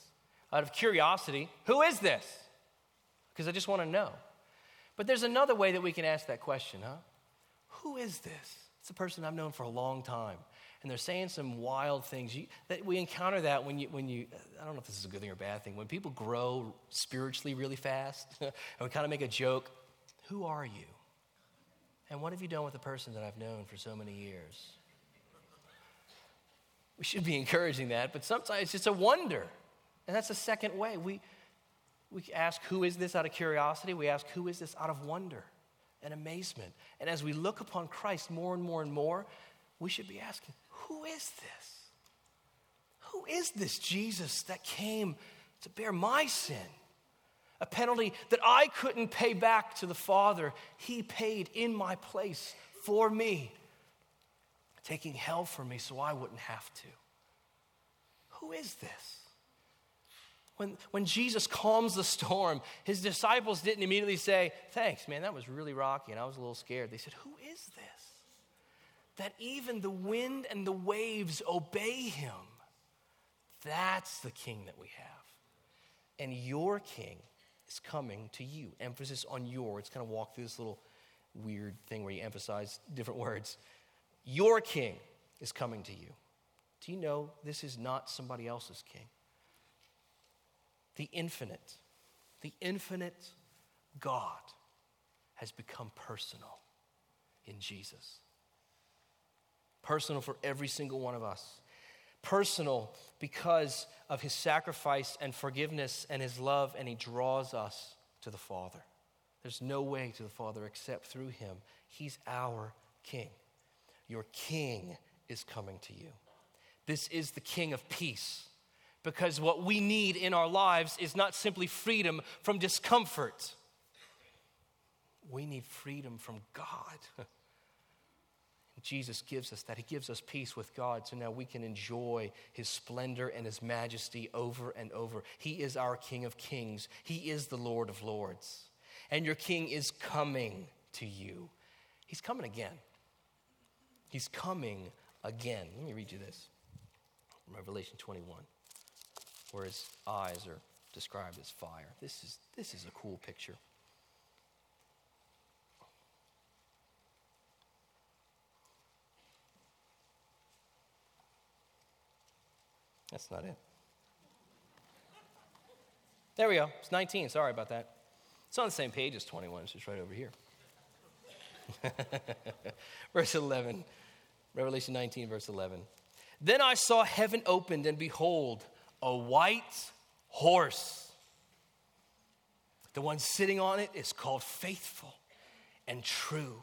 Out 0.53 0.63
of 0.63 0.73
curiosity, 0.73 1.49
who 1.67 1.81
is 1.83 2.01
this? 2.01 2.27
Because 3.33 3.49
I 3.49 3.53
just 3.53 3.69
want 3.69 3.83
to 3.83 3.89
know. 3.89 4.11
But 4.97 5.07
there's 5.07 5.23
another 5.23 5.55
way 5.55 5.73
that 5.73 5.83
we 5.83 5.93
can 5.93 6.05
ask 6.05 6.27
that 6.27 6.41
question, 6.41 6.81
huh? 6.85 6.97
Who 7.69 7.97
is 7.97 8.19
this? 8.19 8.59
It's 8.81 8.91
a 8.91 8.95
person 8.95 9.25
I've 9.25 9.35
known 9.35 9.53
for 9.53 9.63
a 9.63 9.69
long 9.69 10.03
time 10.03 10.37
and 10.83 10.91
they're 10.91 10.99
saying 10.99 11.29
some 11.29 11.61
wild 11.61 12.07
things. 12.07 12.35
You, 12.35 12.47
that 12.69 12.85
we 12.85 12.99
encounter 12.99 13.41
that 13.43 13.65
when 13.65 13.79
you, 13.79 13.89
when 13.91 14.09
you, 14.09 14.27
I 14.61 14.65
don't 14.65 14.75
know 14.75 14.81
if 14.81 14.87
this 14.87 14.99
is 14.99 15.05
a 15.05 15.09
good 15.09 15.21
thing 15.21 15.29
or 15.29 15.35
a 15.35 15.37
bad 15.37 15.63
thing, 15.63 15.77
when 15.77 15.87
people 15.87 16.11
grow 16.13 16.75
spiritually 16.89 17.55
really 17.55 17.77
fast, 17.77 18.27
and 18.41 18.53
we 18.81 18.89
kind 18.89 19.05
of 19.05 19.11
make 19.11 19.23
a 19.23 19.29
joke, 19.29 19.71
who 20.29 20.45
are 20.45 20.65
you? 20.65 20.87
And 22.09 22.23
what 22.23 22.33
have 22.33 22.41
you 22.41 22.49
done 22.49 22.65
with 22.65 22.73
the 22.73 22.79
person 22.79 23.15
that 23.15 23.23
I've 23.23 23.39
known 23.39 23.65
for 23.67 23.77
so 23.77 23.95
many 23.95 24.13
years? 24.13 24.73
We 26.99 27.05
should 27.05 27.25
be 27.25 27.37
encouraging 27.37 27.89
that, 27.89 28.13
but 28.13 28.25
sometimes 28.25 28.63
it's 28.63 28.73
just 28.73 28.87
a 28.87 28.93
wonder. 28.93 29.47
And 30.07 30.17
that's 30.17 30.29
the 30.29 30.35
second 30.35 30.77
way. 30.77 30.97
We, 30.97 31.21
we 32.11 32.25
ask, 32.35 32.63
who 32.65 32.85
is 32.85 32.97
this 32.97 33.15
out 33.15 33.27
of 33.27 33.33
curiosity? 33.33 33.95
We 33.95 34.09
ask, 34.09 34.27
who 34.31 34.49
is 34.49 34.59
this 34.59 34.75
out 34.79 34.91
of 34.91 35.05
wonder 35.05 35.45
and 36.03 36.13
amazement? 36.13 36.73
And 37.01 37.09
as 37.09 37.23
we 37.23 37.33
look 37.33 37.61
upon 37.61 37.89
Christ 37.89 38.31
more 38.31 38.55
and 38.55 38.63
more 38.63 38.83
and 38.83 38.93
more, 38.93 39.27
we 39.79 39.89
should 39.89 40.09
be 40.09 40.21
asking, 40.21 40.55
who 40.89 41.05
is 41.05 41.31
this? 41.31 41.81
Who 43.13 43.25
is 43.27 43.51
this 43.51 43.79
Jesus 43.79 44.43
that 44.43 44.63
came 44.63 45.17
to 45.63 45.69
bear 45.71 45.93
my 45.93 46.27
sin? 46.27 46.57
A 47.61 47.67
penalty 47.67 48.15
that 48.31 48.41
I 48.43 48.69
couldn't 48.69 49.11
pay 49.11 49.35
back 49.35 49.75
to 49.77 49.87
the 49.87 49.95
Father. 49.95 50.53
He 50.79 51.03
paid 51.03 51.51
in 51.53 51.75
my 51.75 51.97
place 51.97 52.55
for 52.83 53.11
me, 53.11 53.53
taking 54.85 55.13
hell 55.13 55.45
for 55.45 55.65
me 55.65 55.79
so 55.79 56.01
I 56.01 56.15
wouldn't 56.15 56.41
have 56.41 56.73
to. 56.75 56.89
Who 58.41 58.53
is 58.53 58.75
this? 58.75 59.21
When, 60.57 60.77
when 60.91 61.05
Jesus 61.07 61.47
calms 61.47 61.95
the 61.95 62.05
storm, 62.05 62.61
his 62.85 63.01
disciples 63.01 63.63
didn't 63.63 63.83
immediately 63.83 64.17
say, 64.17 64.53
Thanks, 64.73 65.09
man, 65.09 65.23
that 65.23 65.35
was 65.35 65.49
really 65.49 65.73
rocky 65.73 66.13
and 66.13 66.21
I 66.21 66.25
was 66.25 66.37
a 66.37 66.41
little 66.41 66.55
scared. 66.55 66.91
They 66.91 66.99
said, 66.99 67.15
Who 67.25 67.31
is 67.51 67.65
this? 67.65 68.00
That 69.21 69.35
even 69.39 69.83
the 69.83 69.91
wind 69.91 70.47
and 70.51 70.67
the 70.67 70.73
waves 70.73 71.43
obey 71.47 72.09
him. 72.09 72.33
That's 73.65 74.21
the 74.21 74.31
king 74.31 74.65
that 74.65 74.79
we 74.79 74.91
have. 74.97 75.07
And 76.19 76.33
your 76.33 76.81
king 76.81 77.19
is 77.69 77.81
coming 77.81 78.31
to 78.33 78.45
you. 78.45 78.73
Emphasis 78.81 79.27
on 79.29 79.45
your. 79.45 79.79
It's 79.79 79.91
kind 79.91 80.03
of 80.03 80.09
walk 80.09 80.35
through 80.35 80.45
this 80.45 80.59
little 80.59 80.81
weird 81.35 81.75
thing 81.87 82.03
where 82.03 82.15
you 82.15 82.23
emphasize 82.23 82.81
different 82.95 83.21
words. 83.21 83.59
Your 84.25 84.63
king 84.63 84.97
is 85.39 85.53
coming 85.53 85.83
to 85.83 85.93
you. 85.93 86.15
Do 86.81 86.93
you 86.93 86.97
know 86.97 87.31
this 87.45 87.63
is 87.63 87.77
not 87.77 88.09
somebody 88.09 88.49
else's 88.49 88.83
king? 88.91 89.05
The 90.97 91.11
infinite, 91.13 91.75
the 92.41 92.55
infinite 92.63 93.29
God 94.01 94.41
has 95.35 95.53
become 95.53 95.91
personal 95.95 96.59
in 97.45 97.61
Jesus. 97.61 98.21
Personal 99.83 100.21
for 100.21 100.37
every 100.43 100.69
single 100.69 101.01
one 101.01 101.15
of 101.15 101.23
us. 101.23 101.61
Personal 102.23 102.93
because 103.19 103.87
of 104.09 104.21
his 104.21 104.33
sacrifice 104.33 105.17
and 105.21 105.35
forgiveness 105.35 106.07
and 106.11 106.21
his 106.21 106.39
love, 106.39 106.75
and 106.79 106.89
he 106.89 106.95
draws 106.95 107.55
us 107.55 107.95
to 108.23 108.31
the 108.31 108.37
Father. 108.37 108.81
There's 109.43 109.63
no 109.63 109.83
way 109.83 110.13
to 110.17 110.23
the 110.23 110.29
Father 110.29 110.67
except 110.67 111.07
through 111.07 111.29
him. 111.29 111.57
He's 111.89 112.19
our 112.27 112.75
King. 113.03 113.31
Your 114.09 114.27
King 114.33 114.97
is 115.29 115.45
coming 115.45 115.79
to 115.83 115.95
you. 115.95 116.11
This 116.87 117.09
is 117.09 117.31
the 117.31 117.41
King 117.41 117.73
of 117.73 117.89
peace 117.89 118.49
because 119.03 119.41
what 119.41 119.63
we 119.65 119.81
need 119.81 120.17
in 120.17 120.35
our 120.35 120.49
lives 120.49 120.97
is 121.01 121.17
not 121.17 121.35
simply 121.35 121.67
freedom 121.67 122.21
from 122.43 122.59
discomfort, 122.59 123.55
we 125.31 125.47
need 125.47 125.65
freedom 125.65 126.19
from 126.19 126.41
God. 126.53 126.67
Jesus 128.83 129.23
gives 129.23 129.53
us 129.53 129.63
that. 129.63 129.77
He 129.77 129.83
gives 129.83 130.11
us 130.11 130.23
peace 130.25 130.57
with 130.57 130.75
God 130.75 131.07
so 131.07 131.17
now 131.17 131.31
we 131.31 131.45
can 131.45 131.63
enjoy 131.63 132.33
His 132.53 132.69
splendor 132.69 133.29
and 133.29 133.47
His 133.47 133.63
majesty 133.63 134.29
over 134.35 134.71
and 134.71 134.93
over. 134.93 135.23
He 135.39 135.63
is 135.63 135.77
our 135.77 135.97
King 135.97 136.25
of 136.25 136.37
kings, 136.37 136.89
He 137.03 137.31
is 137.31 137.47
the 137.47 137.57
Lord 137.57 137.89
of 137.89 138.03
lords. 138.03 138.65
And 139.11 139.27
your 139.27 139.35
King 139.35 139.69
is 139.69 139.91
coming 139.91 140.67
to 140.95 141.07
you. 141.07 141.49
He's 142.07 142.21
coming 142.21 142.45
again. 142.45 142.79
He's 144.09 144.29
coming 144.29 144.91
again. 145.25 145.67
Let 145.77 145.87
me 145.87 145.93
read 145.93 146.11
you 146.13 146.19
this 146.19 146.49
Revelation 147.55 147.97
21, 147.99 148.39
where 149.53 149.65
His 149.65 149.89
eyes 150.07 150.47
are 150.47 150.61
described 150.93 151.39
as 151.41 151.51
fire. 151.51 151.89
This 152.01 152.23
is, 152.25 152.39
this 152.57 152.75
is 152.75 152.85
a 152.85 152.91
cool 152.93 153.21
picture. 153.25 153.57
That's 163.11 163.31
not 163.31 163.45
it. 163.45 163.57
There 166.37 166.49
we 166.49 166.55
go. 166.55 166.71
It's 166.81 166.93
19. 166.93 167.29
Sorry 167.29 167.51
about 167.51 167.69
that. 167.69 167.91
It's 168.49 168.59
on 168.59 168.67
the 168.67 168.71
same 168.71 168.91
page 168.91 169.15
as 169.15 169.25
21. 169.25 169.65
It's 169.65 169.73
just 169.73 169.87
right 169.87 170.01
over 170.01 170.15
here. 170.15 170.31
verse 173.13 173.35
11. 173.35 173.85
Revelation 174.55 174.95
19, 174.95 175.29
verse 175.29 175.49
11. 175.49 175.81
Then 176.41 176.61
I 176.61 176.75
saw 176.75 177.05
heaven 177.05 177.43
opened, 177.47 177.87
and 177.87 177.99
behold, 177.99 178.65
a 179.03 179.15
white 179.15 179.91
horse. 180.29 181.13
The 182.95 183.01
one 183.01 183.19
sitting 183.19 183.61
on 183.61 183.79
it 183.79 183.91
is 183.95 184.13
called 184.13 184.43
faithful 184.43 185.15
and 185.87 186.03
true 186.03 186.63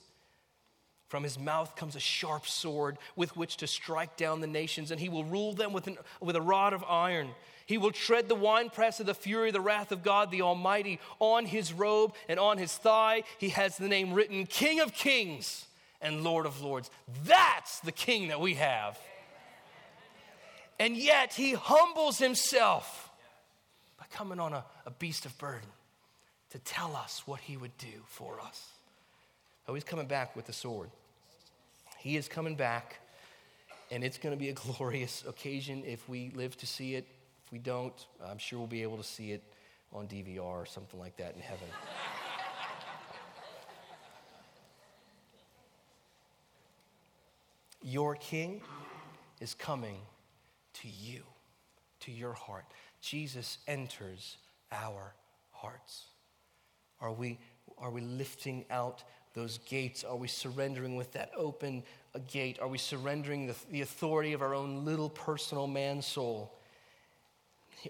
From 1.11 1.23
his 1.23 1.37
mouth 1.37 1.75
comes 1.75 1.97
a 1.97 1.99
sharp 1.99 2.47
sword 2.47 2.97
with 3.17 3.35
which 3.35 3.57
to 3.57 3.67
strike 3.67 4.15
down 4.15 4.39
the 4.39 4.47
nations, 4.47 4.91
and 4.91 4.99
he 5.01 5.09
will 5.09 5.25
rule 5.25 5.51
them 5.51 5.73
with, 5.73 5.87
an, 5.87 5.97
with 6.21 6.37
a 6.37 6.41
rod 6.41 6.71
of 6.71 6.85
iron. 6.87 7.31
He 7.65 7.77
will 7.77 7.91
tread 7.91 8.29
the 8.29 8.33
winepress 8.35 9.01
of 9.01 9.07
the 9.07 9.13
fury 9.13 9.49
of 9.49 9.53
the 9.53 9.59
wrath 9.59 9.91
of 9.91 10.03
God 10.03 10.31
the 10.31 10.41
Almighty. 10.41 11.01
On 11.19 11.45
his 11.45 11.73
robe 11.73 12.13
and 12.29 12.39
on 12.39 12.57
his 12.57 12.73
thigh, 12.73 13.23
he 13.39 13.49
has 13.49 13.75
the 13.75 13.89
name 13.89 14.13
written 14.13 14.45
King 14.45 14.79
of 14.79 14.93
Kings 14.93 15.65
and 16.01 16.23
Lord 16.23 16.45
of 16.45 16.61
Lords. 16.61 16.89
That's 17.25 17.81
the 17.81 17.91
king 17.91 18.29
that 18.29 18.39
we 18.39 18.53
have. 18.53 18.97
And 20.79 20.95
yet 20.95 21.33
he 21.33 21.55
humbles 21.55 22.19
himself 22.19 23.11
by 23.99 24.05
coming 24.13 24.39
on 24.39 24.53
a, 24.53 24.63
a 24.85 24.91
beast 24.91 25.25
of 25.25 25.37
burden 25.37 25.67
to 26.51 26.59
tell 26.59 26.95
us 26.95 27.23
what 27.25 27.41
he 27.41 27.57
would 27.57 27.77
do 27.77 28.01
for 28.05 28.39
us. 28.39 28.69
Oh, 29.67 29.73
he's 29.73 29.83
coming 29.83 30.07
back 30.07 30.37
with 30.37 30.45
the 30.45 30.53
sword. 30.53 30.89
He 32.01 32.17
is 32.17 32.27
coming 32.27 32.55
back, 32.55 32.99
and 33.91 34.03
it's 34.03 34.17
going 34.17 34.33
to 34.35 34.39
be 34.39 34.49
a 34.49 34.53
glorious 34.77 35.23
occasion 35.27 35.83
if 35.85 36.09
we 36.09 36.31
live 36.33 36.57
to 36.57 36.65
see 36.65 36.95
it. 36.95 37.07
If 37.45 37.51
we 37.51 37.59
don't, 37.59 37.93
I'm 38.25 38.39
sure 38.39 38.57
we'll 38.57 38.67
be 38.67 38.81
able 38.81 38.97
to 38.97 39.03
see 39.03 39.33
it 39.33 39.43
on 39.93 40.07
DVR 40.07 40.41
or 40.41 40.65
something 40.65 40.99
like 40.99 41.15
that 41.17 41.35
in 41.35 41.41
heaven. 41.41 41.67
Your 47.83 48.15
king 48.15 48.63
is 49.39 49.53
coming 49.53 49.99
to 50.73 50.87
you, 50.87 51.21
to 51.99 52.11
your 52.11 52.33
heart. 52.33 52.65
Jesus 53.01 53.59
enters 53.67 54.37
our 54.71 55.13
hearts. 55.51 56.05
Are 56.99 57.11
we, 57.11 57.37
are 57.77 57.91
we 57.91 58.01
lifting 58.01 58.65
out 58.71 59.03
those 59.33 59.59
gates? 59.59 60.03
Are 60.03 60.15
we 60.15 60.27
surrendering 60.27 60.95
with 60.95 61.13
that 61.13 61.31
open 61.35 61.83
gate? 62.27 62.59
Are 62.61 62.67
we 62.67 62.77
surrendering 62.77 63.47
the, 63.47 63.55
the 63.69 63.81
authority 63.81 64.33
of 64.33 64.41
our 64.41 64.53
own 64.53 64.85
little 64.85 65.09
personal 65.09 65.67
man 65.67 66.01
soul? 66.01 66.57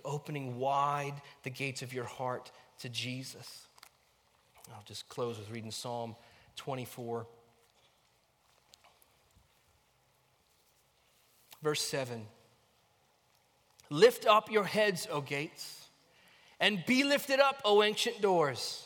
Opening 0.06 0.58
wide 0.58 1.16
the 1.44 1.50
gates 1.50 1.82
of 1.82 1.94
your 1.94 2.06
heart 2.06 2.52
to 2.80 2.89
Jesus. 2.89 3.68
I'll 4.74 4.84
just 4.86 5.10
close 5.10 5.38
with 5.38 5.50
reading 5.52 5.72
Psalm 5.72 6.16
24. 6.56 7.26
Verse 11.62 11.82
7 11.82 12.26
Lift 13.89 14.26
up 14.26 14.50
your 14.50 14.64
heads, 14.64 15.08
O 15.12 15.20
gates, 15.20 15.89
and 16.62 16.84
be 16.86 17.04
lifted 17.04 17.42
up, 17.42 17.62
O 17.66 17.84
ancient 17.84 18.22
doors 18.22 18.86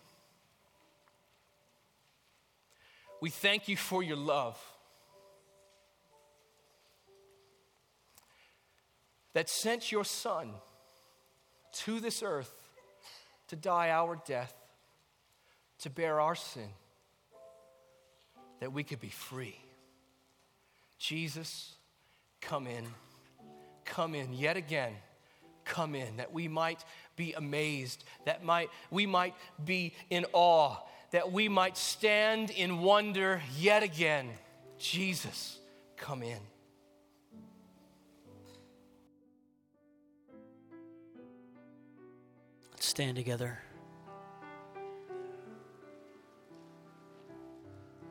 We 3.21 3.29
thank 3.29 3.67
you 3.67 3.77
for 3.77 4.03
your 4.03 4.17
love. 4.17 4.59
That 9.33 9.47
sent 9.47 9.91
your 9.91 10.03
Son 10.03 10.49
to 11.73 12.01
this 12.01 12.21
earth 12.21 12.51
to 13.51 13.55
die 13.57 13.89
our 13.89 14.17
death, 14.25 14.53
to 15.79 15.89
bear 15.89 16.21
our 16.21 16.35
sin, 16.35 16.69
that 18.61 18.71
we 18.71 18.81
could 18.81 19.01
be 19.01 19.09
free. 19.09 19.57
Jesus, 20.97 21.75
come 22.39 22.65
in. 22.65 22.85
Come 23.83 24.15
in 24.15 24.31
yet 24.31 24.55
again. 24.55 24.93
Come 25.65 25.95
in, 25.95 26.15
that 26.15 26.31
we 26.31 26.47
might 26.47 26.85
be 27.17 27.33
amazed, 27.33 28.05
that 28.23 28.41
might, 28.41 28.69
we 28.89 29.05
might 29.05 29.35
be 29.65 29.93
in 30.09 30.25
awe, 30.31 30.77
that 31.11 31.31
we 31.31 31.49
might 31.49 31.77
stand 31.77 32.49
in 32.49 32.79
wonder 32.79 33.41
yet 33.57 33.83
again. 33.83 34.29
Jesus, 34.77 35.59
come 35.97 36.23
in. 36.23 36.39
Let's 42.71 42.85
stand 42.87 43.15
together. 43.15 43.59